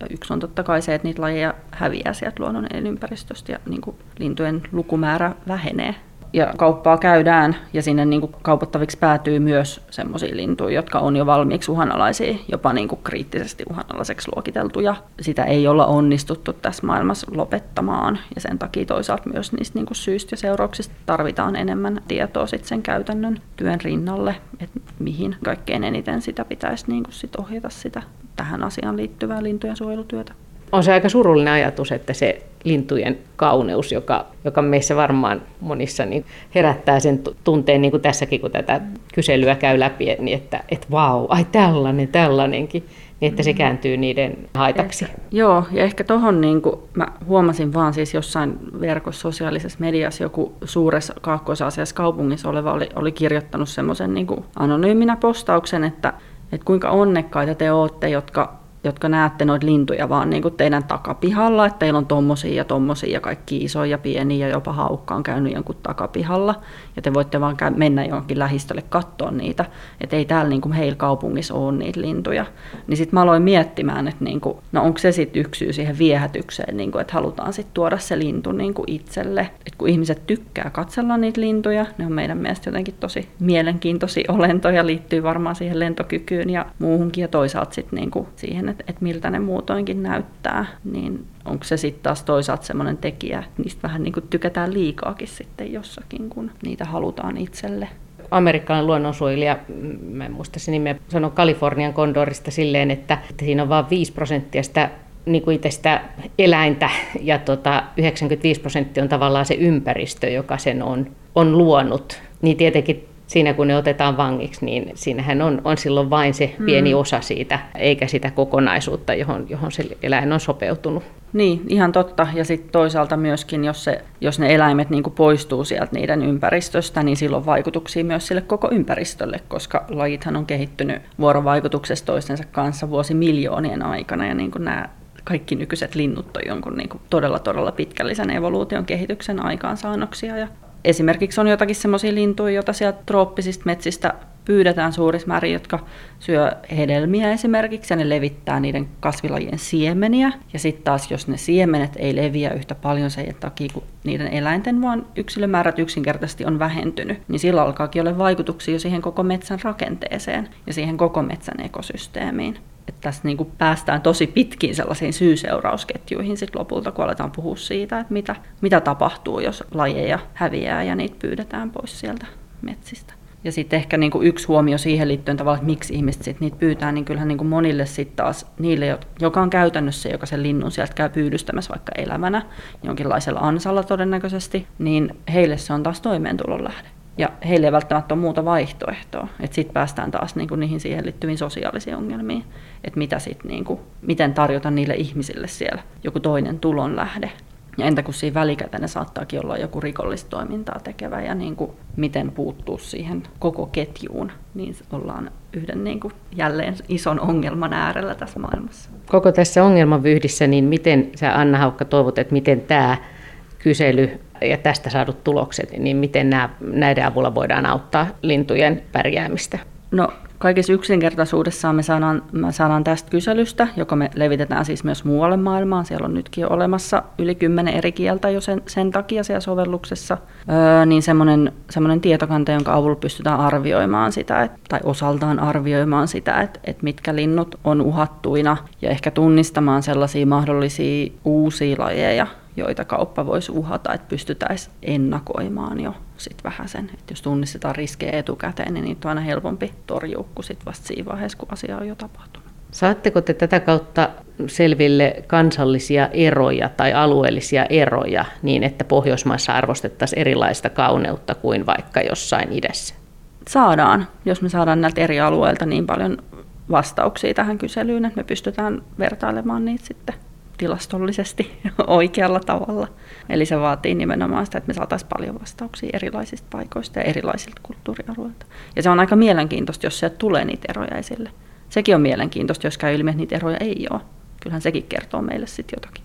Ja 0.00 0.06
yksi 0.10 0.32
on 0.32 0.40
totta 0.40 0.62
kai 0.62 0.82
se, 0.82 0.94
että 0.94 1.08
niitä 1.08 1.22
lajeja 1.22 1.54
häviää 1.70 2.12
sieltä 2.12 2.42
luonnon 2.42 2.66
elinympäristöstä 2.72 3.52
ja 3.52 3.58
niin 3.68 3.80
kuin 3.80 3.96
lintujen 4.18 4.62
lukumäärä 4.72 5.34
vähenee 5.48 5.94
ja 6.32 6.54
kauppaa 6.56 6.98
käydään 6.98 7.56
ja 7.72 7.82
sinne 7.82 8.04
niin 8.04 8.20
kuin 8.20 8.34
kaupattaviksi 8.42 8.98
päätyy 8.98 9.38
myös 9.38 9.80
semmoisia 9.90 10.36
lintuja, 10.36 10.74
jotka 10.74 10.98
on 10.98 11.16
jo 11.16 11.26
valmiiksi 11.26 11.70
uhanalaisia, 11.70 12.34
jopa 12.48 12.72
niin 12.72 12.88
kuin 12.88 13.00
kriittisesti 13.04 13.64
uhanalaiseksi 13.70 14.28
luokiteltuja. 14.34 14.96
Sitä 15.20 15.44
ei 15.44 15.66
olla 15.66 15.86
onnistuttu 15.86 16.52
tässä 16.52 16.86
maailmassa 16.86 17.26
lopettamaan 17.34 18.18
ja 18.34 18.40
sen 18.40 18.58
takia 18.58 18.84
toisaalta 18.84 19.30
myös 19.32 19.52
niistä 19.52 19.78
niin 19.78 19.86
kuin 19.86 19.96
syistä 19.96 20.32
ja 20.32 20.36
seurauksista 20.36 20.94
tarvitaan 21.06 21.56
enemmän 21.56 22.02
tietoa 22.08 22.46
sit 22.46 22.64
sen 22.64 22.82
käytännön 22.82 23.40
työn 23.56 23.80
rinnalle, 23.80 24.34
että 24.60 24.80
mihin 24.98 25.36
kaikkein 25.44 25.84
eniten 25.84 26.22
sitä 26.22 26.44
pitäisi 26.44 26.84
niin 26.88 27.02
kuin 27.02 27.14
sit 27.14 27.36
ohjata 27.36 27.70
sitä 27.70 28.02
tähän 28.36 28.62
asiaan 28.62 28.96
liittyvää 28.96 29.42
lintujen 29.42 29.76
suojelutyötä 29.76 30.32
on 30.72 30.84
se 30.84 30.92
aika 30.92 31.08
surullinen 31.08 31.52
ajatus, 31.52 31.92
että 31.92 32.12
se 32.12 32.42
lintujen 32.64 33.18
kauneus, 33.36 33.92
joka, 33.92 34.26
joka 34.44 34.62
meissä 34.62 34.96
varmaan 34.96 35.42
monissa 35.60 36.06
niin 36.06 36.24
herättää 36.54 37.00
sen 37.00 37.20
tunteen, 37.44 37.82
niin 37.82 37.90
kuin 37.90 38.00
tässäkin, 38.00 38.40
kun 38.40 38.50
tätä 38.50 38.80
kyselyä 39.14 39.54
käy 39.54 39.80
läpi, 39.80 40.16
niin 40.18 40.38
että, 40.38 40.64
että 40.68 40.86
vau, 40.90 41.26
ai 41.28 41.46
tällainen, 41.52 42.08
tällainenkin, 42.08 42.86
niin 43.20 43.30
että 43.30 43.42
se 43.42 43.52
mm. 43.52 43.58
kääntyy 43.58 43.96
niiden 43.96 44.36
haitaksi. 44.54 45.04
Ehkä, 45.04 45.16
joo, 45.30 45.64
ja 45.72 45.84
ehkä 45.84 46.04
tuohon 46.04 46.40
niin 46.40 46.62
mä 46.94 47.06
huomasin 47.26 47.74
vaan 47.74 47.94
siis 47.94 48.14
jossain 48.14 48.58
verkossa 48.80 49.20
sosiaalisessa 49.20 49.78
mediassa 49.80 50.22
joku 50.22 50.52
suuressa 50.64 51.14
kaakkoisasiassa 51.20 51.94
kaupungissa 51.94 52.48
oleva 52.48 52.72
oli, 52.72 52.88
oli 52.94 53.12
kirjoittanut 53.12 53.68
semmoisen 53.68 54.14
niin 54.14 54.26
anonyyminä 54.56 55.16
postauksen, 55.16 55.84
että, 55.84 56.12
että 56.52 56.64
kuinka 56.64 56.90
onnekkaita 56.90 57.54
te 57.54 57.72
olette, 57.72 58.08
jotka 58.08 58.61
jotka 58.84 59.08
näette 59.08 59.44
noita 59.44 59.66
lintuja 59.66 60.08
vaan 60.08 60.30
niin 60.30 60.42
kuin 60.42 60.54
teidän 60.54 60.84
takapihalla, 60.84 61.66
että 61.66 61.78
teillä 61.78 61.98
on 61.98 62.06
tommosia 62.06 62.54
ja 62.54 62.64
tommosia 62.64 63.12
ja 63.12 63.20
kaikki 63.20 63.56
isoja 63.56 63.90
ja 63.90 63.98
pieniä 63.98 64.46
ja 64.46 64.52
jopa 64.52 64.72
haukka 64.72 65.14
on 65.14 65.22
käynyt 65.22 65.52
jonkun 65.52 65.76
takapihalla. 65.82 66.54
Ja 66.96 67.02
te 67.02 67.14
voitte 67.14 67.40
vaan 67.40 67.56
mennä 67.76 68.04
johonkin 68.04 68.38
lähistölle 68.38 68.82
katsoa 68.82 69.30
niitä, 69.30 69.64
että 70.00 70.16
ei 70.16 70.24
täällä 70.24 70.48
niin 70.48 70.60
kuin 70.60 70.72
heillä 70.72 70.96
kaupungissa 70.96 71.54
ole 71.54 71.72
niitä 71.72 72.00
lintuja. 72.00 72.46
Niin 72.86 72.96
sitten 72.96 73.16
mä 73.16 73.22
aloin 73.22 73.42
miettimään, 73.42 74.08
että 74.08 74.24
niin 74.24 74.40
kuin, 74.40 74.58
no 74.72 74.82
onko 74.82 74.98
se 74.98 75.12
sitten 75.12 75.40
yksi 75.40 75.58
syy 75.58 75.72
siihen 75.72 75.98
viehätykseen, 75.98 76.76
niin 76.76 76.92
kuin, 76.92 77.00
että 77.00 77.12
halutaan 77.12 77.52
sitten 77.52 77.74
tuoda 77.74 77.98
se 77.98 78.18
lintu 78.18 78.52
niin 78.52 78.74
kuin 78.74 78.90
itselle. 78.90 79.50
Et 79.66 79.74
kun 79.78 79.88
ihmiset 79.88 80.26
tykkää 80.26 80.70
katsella 80.70 81.16
niitä 81.16 81.40
lintuja, 81.40 81.86
ne 81.98 82.06
on 82.06 82.12
meidän 82.12 82.38
mielestä 82.38 82.68
jotenkin 82.70 82.94
tosi 83.00 83.28
mielenkiintoisia 83.40 84.32
olentoja, 84.32 84.86
liittyy 84.86 85.22
varmaan 85.22 85.56
siihen 85.56 85.78
lentokykyyn 85.78 86.50
ja 86.50 86.66
muuhunkin 86.78 87.22
ja 87.22 87.28
toisaalta 87.28 87.74
sitten 87.74 87.96
niin 87.96 88.10
kuin 88.10 88.26
siihen, 88.36 88.68
että, 88.72 88.84
että 88.86 89.04
miltä 89.04 89.30
ne 89.30 89.38
muutoinkin 89.38 90.02
näyttää, 90.02 90.66
niin 90.84 91.26
onko 91.44 91.64
se 91.64 91.76
sitten 91.76 92.02
taas 92.02 92.22
toisaalta 92.22 92.66
semmoinen 92.66 92.96
tekijä, 92.96 93.38
että 93.38 93.62
niistä 93.62 93.82
vähän 93.82 94.02
niin 94.02 94.12
kuin 94.12 94.28
tykätään 94.30 94.74
liikaakin 94.74 95.28
sitten 95.28 95.72
jossakin, 95.72 96.30
kun 96.30 96.50
niitä 96.62 96.84
halutaan 96.84 97.36
itselle 97.36 97.88
amerikkalainen 98.30 98.86
luonnonsuojelija, 98.86 99.58
mä 100.10 100.24
en 100.24 100.32
muista 100.32 100.58
se 100.58 100.70
nimeä, 100.70 100.96
sanoi 101.08 101.30
Kalifornian 101.30 101.92
kondorista 101.92 102.50
silleen, 102.50 102.90
että 102.90 103.18
siinä 103.40 103.62
on 103.62 103.68
vain 103.68 103.90
5 103.90 104.12
prosenttia 104.12 104.62
sitä 104.62 104.90
niin 105.26 105.42
kuin 105.42 105.56
itse 105.56 105.70
sitä 105.70 106.00
eläintä 106.38 106.90
ja 107.20 107.38
tota, 107.38 107.84
95 107.96 108.60
prosenttia 108.60 109.02
on 109.02 109.08
tavallaan 109.08 109.46
se 109.46 109.54
ympäristö, 109.54 110.30
joka 110.30 110.58
sen 110.58 110.82
on, 110.82 111.10
on 111.34 111.58
luonut. 111.58 112.22
Niin 112.42 112.56
tietenkin 112.56 113.08
siinä 113.32 113.54
kun 113.54 113.68
ne 113.68 113.76
otetaan 113.76 114.16
vangiksi, 114.16 114.64
niin 114.64 114.90
siinähän 114.94 115.42
on, 115.42 115.60
on 115.64 115.76
silloin 115.76 116.10
vain 116.10 116.34
se 116.34 116.54
pieni 116.64 116.94
mm. 116.94 117.00
osa 117.00 117.20
siitä, 117.20 117.58
eikä 117.74 118.06
sitä 118.06 118.30
kokonaisuutta, 118.30 119.14
johon, 119.14 119.46
johon 119.48 119.72
se 119.72 119.84
eläin 120.02 120.32
on 120.32 120.40
sopeutunut. 120.40 121.04
Niin, 121.32 121.62
ihan 121.68 121.92
totta. 121.92 122.26
Ja 122.34 122.44
sitten 122.44 122.72
toisaalta 122.72 123.16
myöskin, 123.16 123.64
jos, 123.64 123.84
se, 123.84 124.04
jos 124.20 124.38
ne 124.38 124.54
eläimet 124.54 124.90
niin 124.90 125.02
kuin 125.02 125.14
poistuu 125.14 125.64
sieltä 125.64 125.92
niiden 125.92 126.22
ympäristöstä, 126.22 127.02
niin 127.02 127.16
silloin 127.16 127.46
vaikutuksia 127.46 128.04
myös 128.04 128.26
sille 128.26 128.40
koko 128.40 128.68
ympäristölle, 128.72 129.40
koska 129.48 129.84
lajithan 129.88 130.36
on 130.36 130.46
kehittynyt 130.46 131.02
vuorovaikutuksessa 131.20 132.06
toistensa 132.06 132.44
kanssa 132.52 132.90
vuosimiljoonien 132.90 133.82
aikana. 133.82 134.26
Ja 134.26 134.34
niin 134.34 134.50
kuin 134.50 134.64
nämä 134.64 134.88
kaikki 135.24 135.54
nykyiset 135.54 135.94
linnut 135.94 136.36
on 136.36 136.42
jonkun 136.46 136.76
niin 136.76 136.88
kuin 136.88 137.00
todella, 137.10 137.38
todella 137.38 137.72
pitkällisen 137.72 138.30
evoluution 138.30 138.84
kehityksen 138.84 139.44
aikaansaannoksia. 139.44 140.36
Ja 140.36 140.48
esimerkiksi 140.84 141.40
on 141.40 141.48
jotakin 141.48 141.76
semmoisia 141.76 142.14
lintuja, 142.14 142.54
joita 142.54 142.72
sieltä 142.72 142.98
trooppisista 143.06 143.62
metsistä 143.66 144.14
pyydetään 144.44 144.92
suurissa 144.92 145.28
määrin, 145.28 145.52
jotka 145.52 145.78
syö 146.18 146.52
hedelmiä 146.76 147.32
esimerkiksi 147.32 147.92
ja 147.92 147.96
ne 147.96 148.08
levittää 148.08 148.60
niiden 148.60 148.88
kasvilajien 149.00 149.58
siemeniä. 149.58 150.32
Ja 150.52 150.58
sitten 150.58 150.84
taas, 150.84 151.10
jos 151.10 151.28
ne 151.28 151.36
siemenet 151.36 151.92
ei 151.96 152.16
leviä 152.16 152.50
yhtä 152.50 152.74
paljon 152.74 153.10
sen 153.10 153.34
takia, 153.40 153.68
kun 153.74 153.82
niiden 154.04 154.28
eläinten 154.28 154.82
vaan 154.82 155.06
yksilömäärät 155.16 155.78
yksinkertaisesti 155.78 156.44
on 156.44 156.58
vähentynyt, 156.58 157.18
niin 157.28 157.40
sillä 157.40 157.62
alkaakin 157.62 158.02
olla 158.02 158.18
vaikutuksia 158.18 158.74
jo 158.74 158.78
siihen 158.78 159.02
koko 159.02 159.22
metsän 159.22 159.58
rakenteeseen 159.62 160.48
ja 160.66 160.72
siihen 160.72 160.96
koko 160.96 161.22
metsän 161.22 161.60
ekosysteemiin. 161.64 162.58
Että 162.88 163.00
tässä 163.00 163.22
niin 163.24 163.36
kuin 163.36 163.52
päästään 163.58 164.00
tosi 164.00 164.26
pitkin 164.26 164.74
sellaisiin 164.74 165.12
syy-seurausketjuihin 165.12 166.36
sit 166.36 166.54
lopulta, 166.54 166.92
kun 166.92 167.04
aletaan 167.04 167.30
puhua 167.30 167.56
siitä, 167.56 167.98
että 167.98 168.12
mitä, 168.12 168.36
mitä 168.60 168.80
tapahtuu, 168.80 169.40
jos 169.40 169.64
lajeja 169.74 170.18
häviää 170.34 170.82
ja 170.82 170.94
niitä 170.94 171.16
pyydetään 171.18 171.70
pois 171.70 172.00
sieltä 172.00 172.26
metsistä. 172.62 173.14
Ja 173.44 173.52
sitten 173.52 173.76
ehkä 173.76 173.96
niin 173.96 174.10
kuin 174.10 174.26
yksi 174.26 174.46
huomio 174.46 174.78
siihen 174.78 175.08
liittyen 175.08 175.36
tavallaan, 175.36 175.58
että 175.58 175.70
miksi 175.70 175.94
ihmiset 175.94 176.22
sit 176.22 176.40
niitä 176.40 176.56
pyytää, 176.56 176.92
niin 176.92 177.04
kyllähän 177.04 177.28
niin 177.28 177.38
kuin 177.38 177.48
monille 177.48 177.86
sitten 177.86 178.16
taas 178.16 178.46
niille, 178.58 178.98
joka 179.20 179.42
on 179.42 179.50
käytännössä, 179.50 180.08
joka 180.08 180.26
sen 180.26 180.42
linnun 180.42 180.70
sieltä 180.70 180.94
käy 180.94 181.08
pyydystämässä 181.08 181.70
vaikka 181.70 181.92
elävänä, 181.96 182.42
jonkinlaisella 182.82 183.40
ansalla 183.40 183.82
todennäköisesti, 183.82 184.66
niin 184.78 185.16
heille 185.32 185.56
se 185.56 185.72
on 185.72 185.82
taas 185.82 186.00
toimeentulon 186.00 186.64
lähde. 186.64 186.88
Ja 187.18 187.28
heille 187.48 187.66
ei 187.66 187.72
välttämättä 187.72 188.14
ole 188.14 188.20
muuta 188.20 188.44
vaihtoehtoa. 188.44 189.28
Sitten 189.50 189.74
päästään 189.74 190.10
taas 190.10 190.36
niinku 190.36 190.56
niihin 190.56 190.80
siihen 190.80 191.04
liittyviin 191.04 191.38
sosiaalisiin 191.38 191.96
ongelmiin. 191.96 192.44
Että 192.84 192.98
mitä 192.98 193.18
sit 193.18 193.44
niinku, 193.44 193.80
miten 194.02 194.34
tarjota 194.34 194.70
niille 194.70 194.94
ihmisille 194.94 195.48
siellä 195.48 195.82
joku 196.04 196.20
toinen 196.20 196.58
tulonlähde. 196.58 197.30
Ja 197.78 197.86
entä 197.86 198.02
kun 198.02 198.14
siinä 198.14 198.34
välikätenä 198.34 198.86
saattaakin 198.86 199.44
olla 199.44 199.56
joku 199.56 199.80
rikollista 199.80 200.30
toimintaa 200.30 200.80
tekevä 200.84 201.22
ja 201.22 201.34
niin 201.34 201.56
kuin 201.56 201.70
miten 201.96 202.30
puuttuu 202.30 202.78
siihen 202.78 203.22
koko 203.38 203.66
ketjuun, 203.66 204.32
niin 204.54 204.76
ollaan 204.92 205.30
yhden 205.52 205.84
niin 205.84 206.00
kuin 206.00 206.12
jälleen 206.36 206.74
ison 206.88 207.20
ongelman 207.20 207.72
äärellä 207.72 208.14
tässä 208.14 208.38
maailmassa. 208.38 208.90
Koko 209.06 209.32
tässä 209.32 209.64
ongelmavyyhdissä, 209.64 210.46
niin 210.46 210.64
miten 210.64 211.10
sä 211.14 211.38
Anna 211.38 211.58
Haukka 211.58 211.84
toivot, 211.84 212.18
että 212.18 212.32
miten 212.32 212.60
tämä 212.60 212.96
kysely 213.58 214.20
ja 214.46 214.56
tästä 214.56 214.90
saadut 214.90 215.24
tulokset, 215.24 215.78
niin 215.78 215.96
miten 215.96 216.30
nämä, 216.30 216.48
näiden 216.60 217.06
avulla 217.06 217.34
voidaan 217.34 217.66
auttaa 217.66 218.06
lintujen 218.22 218.82
pärjäämistä? 218.92 219.58
No 219.90 220.08
kaikissa 220.42 220.72
yksinkertaisuudessaan 220.72 221.76
me 221.76 221.82
saadaan, 221.82 222.22
me 222.32 222.52
saadaan 222.52 222.84
tästä 222.84 223.10
kyselystä, 223.10 223.68
joka 223.76 223.96
me 223.96 224.10
levitetään 224.14 224.64
siis 224.64 224.84
myös 224.84 225.04
muualle 225.04 225.36
maailmaan. 225.36 225.84
Siellä 225.84 226.04
on 226.04 226.14
nytkin 226.14 226.42
jo 226.42 226.48
olemassa 226.48 227.02
yli 227.18 227.34
kymmenen 227.34 227.74
eri 227.74 227.92
kieltä 227.92 228.30
jo 228.30 228.40
sen, 228.40 228.62
sen 228.66 228.90
takia 228.90 229.24
siellä 229.24 229.40
sovelluksessa. 229.40 230.18
Öö, 230.50 230.86
niin 230.86 231.02
semmoinen, 231.02 231.52
semmoinen 231.70 232.00
tietokanta, 232.00 232.52
jonka 232.52 232.74
avulla 232.74 232.96
pystytään 232.96 233.40
arvioimaan 233.40 234.12
sitä, 234.12 234.42
et, 234.42 234.52
tai 234.68 234.80
osaltaan 234.84 235.40
arvioimaan 235.40 236.08
sitä, 236.08 236.40
että 236.40 236.60
et 236.64 236.82
mitkä 236.82 237.16
linnut 237.16 237.60
on 237.64 237.80
uhattuina 237.80 238.56
ja 238.82 238.90
ehkä 238.90 239.10
tunnistamaan 239.10 239.82
sellaisia 239.82 240.26
mahdollisia 240.26 241.12
uusia 241.24 241.76
lajeja, 241.78 242.26
joita 242.56 242.84
kauppa 242.84 243.26
voisi 243.26 243.52
uhata, 243.52 243.94
että 243.94 244.08
pystytäisiin 244.08 244.74
ennakoimaan 244.82 245.80
jo 245.80 245.94
sit 246.16 246.44
vähän 246.44 246.68
sen. 246.68 246.90
Että 246.94 247.12
jos 247.12 247.22
tunnistetaan 247.22 247.74
riskejä 247.76 248.18
etukäteen, 248.18 248.74
niin 248.74 248.84
niitä 248.84 249.08
on 249.08 249.10
aina 249.10 249.20
helpompi 249.20 249.72
torjua 249.86 250.28
kuin 250.34 250.44
sit 250.44 250.66
vasta 250.66 250.86
siinä 250.86 251.10
vaiheessa, 251.10 251.38
kun 251.38 251.48
asia 251.52 251.76
on 251.76 251.88
jo 251.88 251.94
tapahtunut. 251.94 252.48
Saatteko 252.70 253.20
te 253.20 253.34
tätä 253.34 253.60
kautta 253.60 254.08
selville 254.46 255.24
kansallisia 255.26 256.08
eroja 256.08 256.68
tai 256.68 256.92
alueellisia 256.92 257.64
eroja 257.64 258.24
niin, 258.42 258.62
että 258.62 258.84
Pohjoismaissa 258.84 259.52
arvostettaisiin 259.52 260.18
erilaista 260.18 260.70
kauneutta 260.70 261.34
kuin 261.34 261.66
vaikka 261.66 262.00
jossain 262.00 262.52
idässä? 262.52 262.94
Saadaan, 263.48 264.08
jos 264.24 264.42
me 264.42 264.48
saadaan 264.48 264.80
näiltä 264.80 265.00
eri 265.00 265.20
alueilta 265.20 265.66
niin 265.66 265.86
paljon 265.86 266.18
vastauksia 266.70 267.34
tähän 267.34 267.58
kyselyyn, 267.58 268.04
että 268.04 268.16
me 268.16 268.24
pystytään 268.24 268.82
vertailemaan 268.98 269.64
niitä 269.64 269.86
sitten 269.86 270.14
tilastollisesti 270.58 271.58
oikealla 271.86 272.40
tavalla. 272.40 272.88
Eli 273.28 273.46
se 273.46 273.60
vaatii 273.60 273.94
nimenomaan 273.94 274.46
sitä, 274.46 274.58
että 274.58 274.68
me 274.68 274.74
saataisiin 274.74 275.08
paljon 275.18 275.40
vastauksia 275.40 275.90
erilaisista 275.92 276.46
paikoista 276.50 276.98
ja 276.98 277.04
erilaisilta 277.04 277.60
kulttuurialueilta. 277.62 278.46
Ja 278.76 278.82
se 278.82 278.90
on 278.90 279.00
aika 279.00 279.16
mielenkiintoista, 279.16 279.86
jos 279.86 279.98
sieltä 279.98 280.16
tulee 280.16 280.44
niitä 280.44 280.66
eroja 280.68 280.98
esille. 280.98 281.30
Sekin 281.68 281.94
on 281.94 282.00
mielenkiintoista, 282.00 282.66
jos 282.66 282.78
käy 282.78 282.94
ilmi, 282.94 283.10
että 283.10 283.20
niitä 283.20 283.36
eroja 283.36 283.56
ei 283.60 283.86
ole. 283.90 284.00
Kyllähän 284.42 284.62
sekin 284.62 284.86
kertoo 284.88 285.22
meille 285.22 285.46
sitten 285.46 285.76
jotakin. 285.76 286.04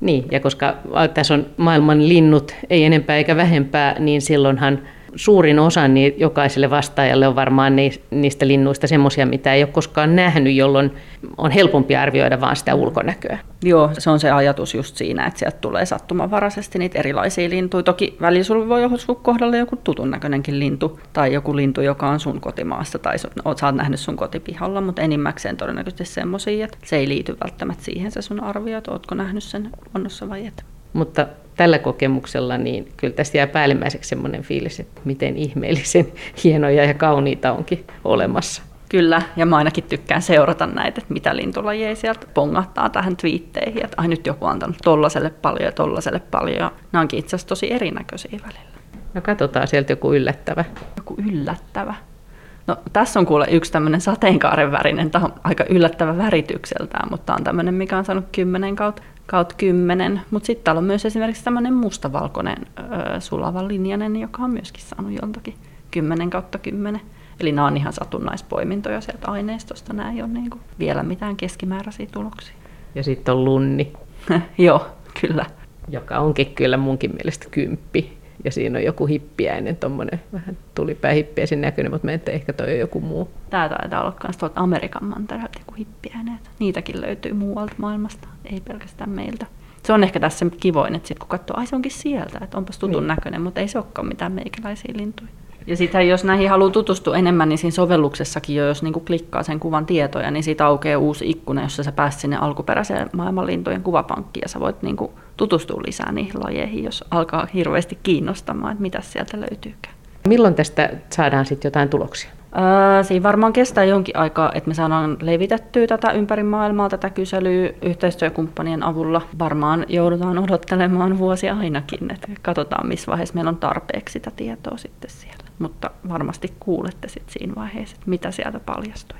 Niin, 0.00 0.24
ja 0.30 0.40
koska 0.40 0.74
tässä 1.14 1.34
on 1.34 1.46
maailman 1.56 2.08
linnut, 2.08 2.54
ei 2.70 2.84
enempää 2.84 3.16
eikä 3.16 3.36
vähempää, 3.36 3.98
niin 3.98 4.22
silloinhan 4.22 4.78
suurin 5.16 5.58
osa 5.58 5.88
niin 5.88 6.14
jokaiselle 6.16 6.70
vastaajalle 6.70 7.28
on 7.28 7.36
varmaan 7.36 7.76
niistä 8.10 8.48
linnuista 8.48 8.86
semmoisia, 8.86 9.26
mitä 9.26 9.54
ei 9.54 9.62
ole 9.62 9.70
koskaan 9.72 10.16
nähnyt, 10.16 10.54
jolloin 10.54 10.92
on 11.36 11.50
helpompi 11.50 11.96
arvioida 11.96 12.40
vaan 12.40 12.56
sitä 12.56 12.74
ulkonäköä. 12.74 13.38
Joo, 13.62 13.90
se 13.98 14.10
on 14.10 14.20
se 14.20 14.30
ajatus 14.30 14.74
just 14.74 14.96
siinä, 14.96 15.26
että 15.26 15.38
sieltä 15.38 15.58
tulee 15.60 15.86
sattumanvaraisesti 15.86 16.78
niitä 16.78 16.98
erilaisia 16.98 17.50
lintuja. 17.50 17.82
Toki 17.82 18.16
välillä 18.20 18.44
sulla 18.44 18.68
voi 18.68 18.82
joskus 18.82 19.16
kohdalla 19.22 19.56
joku 19.56 19.76
tutun 19.76 20.10
näköinenkin 20.10 20.58
lintu 20.58 21.00
tai 21.12 21.32
joku 21.32 21.56
lintu, 21.56 21.80
joka 21.80 22.08
on 22.08 22.20
sun 22.20 22.40
kotimaassa 22.40 22.98
tai 22.98 23.16
oot, 23.44 23.58
sä 23.58 23.66
oot 23.66 23.74
nähnyt 23.74 24.00
sun 24.00 24.16
kotipihalla, 24.16 24.80
mutta 24.80 25.02
enimmäkseen 25.02 25.56
todennäköisesti 25.56 26.04
semmoisia, 26.04 26.64
että 26.64 26.78
se 26.84 26.96
ei 26.96 27.08
liity 27.08 27.36
välttämättä 27.44 27.84
siihen 27.84 28.10
se 28.10 28.22
sun 28.22 28.42
arvio, 28.42 28.78
että 28.78 28.90
ootko 28.90 29.14
nähnyt 29.14 29.42
sen 29.42 29.70
onnossa 29.94 30.28
vai 30.28 30.46
et. 30.46 30.77
Mutta 30.92 31.26
tällä 31.56 31.78
kokemuksella 31.78 32.58
niin 32.58 32.92
kyllä 32.96 33.14
tästä 33.14 33.38
jää 33.38 33.46
päällimmäiseksi 33.46 34.08
semmoinen 34.08 34.42
fiilis, 34.42 34.80
että 34.80 35.00
miten 35.04 35.36
ihmeellisen 35.36 36.06
hienoja 36.44 36.84
ja 36.84 36.94
kauniita 36.94 37.52
onkin 37.52 37.84
olemassa. 38.04 38.62
Kyllä, 38.88 39.22
ja 39.36 39.46
mä 39.46 39.56
ainakin 39.56 39.84
tykkään 39.84 40.22
seurata 40.22 40.66
näitä, 40.66 41.00
että 41.00 41.14
mitä 41.14 41.36
lintulajeja 41.36 41.96
sieltä 41.96 42.26
pongahtaa 42.34 42.88
tähän 42.88 43.16
twiitteihin, 43.16 43.84
että 43.84 43.94
ai 43.96 44.08
nyt 44.08 44.26
joku 44.26 44.44
on 44.44 44.50
antanut 44.50 44.76
tollaselle 44.84 45.30
paljon 45.30 45.64
ja 45.64 45.72
tollaselle 45.72 46.20
paljon. 46.30 46.70
Nämä 46.92 47.00
onkin 47.00 47.18
itse 47.18 47.36
asiassa 47.36 47.48
tosi 47.48 47.72
erinäköisiä 47.72 48.38
välillä. 48.42 48.78
No 49.14 49.20
katsotaan 49.20 49.68
sieltä 49.68 49.92
joku 49.92 50.14
yllättävä. 50.14 50.64
Joku 50.96 51.16
yllättävä. 51.28 51.94
No 52.66 52.76
tässä 52.92 53.20
on 53.20 53.26
kuule 53.26 53.46
yksi 53.50 53.72
tämmöinen 53.72 54.00
sateenkaaren 54.00 54.72
värinen, 54.72 55.10
tämä 55.10 55.24
on 55.24 55.34
aika 55.44 55.64
yllättävä 55.68 56.18
väritykseltään, 56.18 57.08
mutta 57.10 57.26
tämä 57.26 57.36
on 57.36 57.44
tämmöinen, 57.44 57.74
mikä 57.74 57.98
on 57.98 58.04
saanut 58.04 58.24
10 58.32 58.76
kautta 58.76 59.02
kautta 59.28 59.54
10. 59.58 60.20
Mutta 60.30 60.46
sitten 60.46 60.64
täällä 60.64 60.78
on 60.78 60.84
myös 60.84 61.04
esimerkiksi 61.04 61.44
tämmöinen 61.44 61.74
mustavalkoinen 61.74 62.56
ö, 62.78 63.20
sulava 63.20 63.68
linjainen, 63.68 64.16
joka 64.16 64.42
on 64.42 64.50
myöskin 64.50 64.84
saanut 64.84 65.12
joltakin 65.22 65.54
10 65.90 66.30
kautta 66.30 66.58
10. 66.58 67.00
Eli 67.40 67.52
nämä 67.52 67.66
on 67.66 67.76
ihan 67.76 67.92
satunnaispoimintoja 67.92 69.00
sieltä 69.00 69.30
aineistosta, 69.30 69.92
nämä 69.92 70.12
ei 70.12 70.22
ole 70.22 70.30
niinku 70.30 70.58
vielä 70.78 71.02
mitään 71.02 71.36
keskimääräisiä 71.36 72.06
tuloksia. 72.12 72.54
Ja 72.94 73.02
sitten 73.02 73.34
on 73.34 73.44
lunni. 73.44 73.92
Joo, 74.58 74.86
kyllä. 75.20 75.46
Joka 75.88 76.18
onkin 76.18 76.54
kyllä 76.54 76.76
munkin 76.76 77.10
mielestä 77.14 77.46
kymppi. 77.50 78.17
Ja 78.44 78.52
siinä 78.52 78.78
on 78.78 78.84
joku 78.84 79.06
hippiäinen, 79.06 79.76
tuommoinen 79.76 80.20
vähän 80.32 80.56
tulipäähippiäisen 80.74 81.60
näköinen, 81.60 81.92
mutta 81.92 82.12
että 82.12 82.30
ehkä 82.30 82.52
toi 82.52 82.72
on 82.72 82.78
joku 82.78 83.00
muu. 83.00 83.30
Tämä 83.50 83.68
taitaa 83.68 84.00
olla 84.00 84.16
myös 84.24 84.36
tuolta 84.36 84.60
Amerikan 84.60 85.04
mantereelta 85.04 85.58
joku 85.58 85.74
hippiäinen. 85.78 86.38
Niitäkin 86.58 87.00
löytyy 87.00 87.32
muualta 87.32 87.74
maailmasta, 87.78 88.28
ei 88.52 88.60
pelkästään 88.60 89.10
meiltä. 89.10 89.46
Se 89.82 89.92
on 89.92 90.04
ehkä 90.04 90.20
tässä 90.20 90.46
kivoin, 90.60 90.94
että 90.94 91.08
sit 91.08 91.18
kun 91.18 91.28
katsoo, 91.28 91.56
ai 91.56 91.66
se 91.66 91.76
onkin 91.76 91.92
sieltä, 91.92 92.38
että 92.42 92.58
onpas 92.58 92.78
tutun 92.78 93.02
niin. 93.02 93.08
näköinen, 93.08 93.42
mutta 93.42 93.60
ei 93.60 93.68
se 93.68 93.78
olekaan 93.78 94.08
mitään 94.08 94.32
meikäläisiä 94.32 94.94
lintuja. 94.96 95.30
Ja 95.66 95.76
sitten 95.76 96.08
jos 96.08 96.24
näihin 96.24 96.50
haluaa 96.50 96.70
tutustua 96.70 97.16
enemmän, 97.16 97.48
niin 97.48 97.58
siinä 97.58 97.74
sovelluksessakin 97.74 98.56
jo, 98.56 98.66
jos 98.66 98.82
niinku 98.82 99.00
klikkaa 99.00 99.42
sen 99.42 99.60
kuvan 99.60 99.86
tietoja, 99.86 100.30
niin 100.30 100.42
siitä 100.42 100.66
aukeaa 100.66 100.98
uusi 100.98 101.30
ikkuna, 101.30 101.62
jossa 101.62 101.82
sä 101.82 101.92
pääset 101.92 102.20
sinne 102.20 102.36
alkuperäiseen 102.36 103.10
maailmanlintojen 103.12 103.82
kuvapankkiin 103.82 104.42
ja 104.42 104.48
sä 104.48 104.60
voit 104.60 104.82
niinku 104.82 105.12
tutustua 105.38 105.80
lisää 105.86 106.12
niihin 106.12 106.40
lajeihin, 106.44 106.84
jos 106.84 107.04
alkaa 107.10 107.46
hirveästi 107.54 107.98
kiinnostamaan, 108.02 108.72
että 108.72 108.82
mitä 108.82 109.00
sieltä 109.00 109.40
löytyykään. 109.40 109.94
Milloin 110.28 110.54
tästä 110.54 110.90
saadaan 111.10 111.46
sitten 111.46 111.68
jotain 111.68 111.88
tuloksia? 111.88 112.30
Siinä 113.02 113.22
varmaan 113.22 113.52
kestää 113.52 113.84
jonkin 113.84 114.16
aikaa, 114.16 114.52
että 114.54 114.68
me 114.68 114.74
saadaan 114.74 115.16
levitettyä 115.20 115.86
tätä 115.86 116.12
ympäri 116.12 116.42
maailmaa, 116.42 116.88
tätä 116.88 117.10
kyselyä 117.10 117.70
yhteistyökumppanien 117.82 118.82
avulla. 118.82 119.22
Varmaan 119.38 119.86
joudutaan 119.88 120.38
odottelemaan 120.38 121.18
vuosia 121.18 121.56
ainakin, 121.56 122.12
että 122.12 122.28
katsotaan 122.42 122.88
missä 122.88 123.10
vaiheessa 123.10 123.34
meillä 123.34 123.48
on 123.48 123.56
tarpeeksi 123.56 124.12
sitä 124.12 124.30
tietoa 124.36 124.76
sitten 124.76 125.10
siellä 125.10 125.48
mutta 125.58 125.90
varmasti 126.08 126.54
kuulette 126.60 127.08
sitten 127.08 127.32
siinä 127.32 127.54
vaiheessa, 127.56 127.96
että 127.96 128.10
mitä 128.10 128.30
sieltä 128.30 128.60
paljastui. 128.60 129.18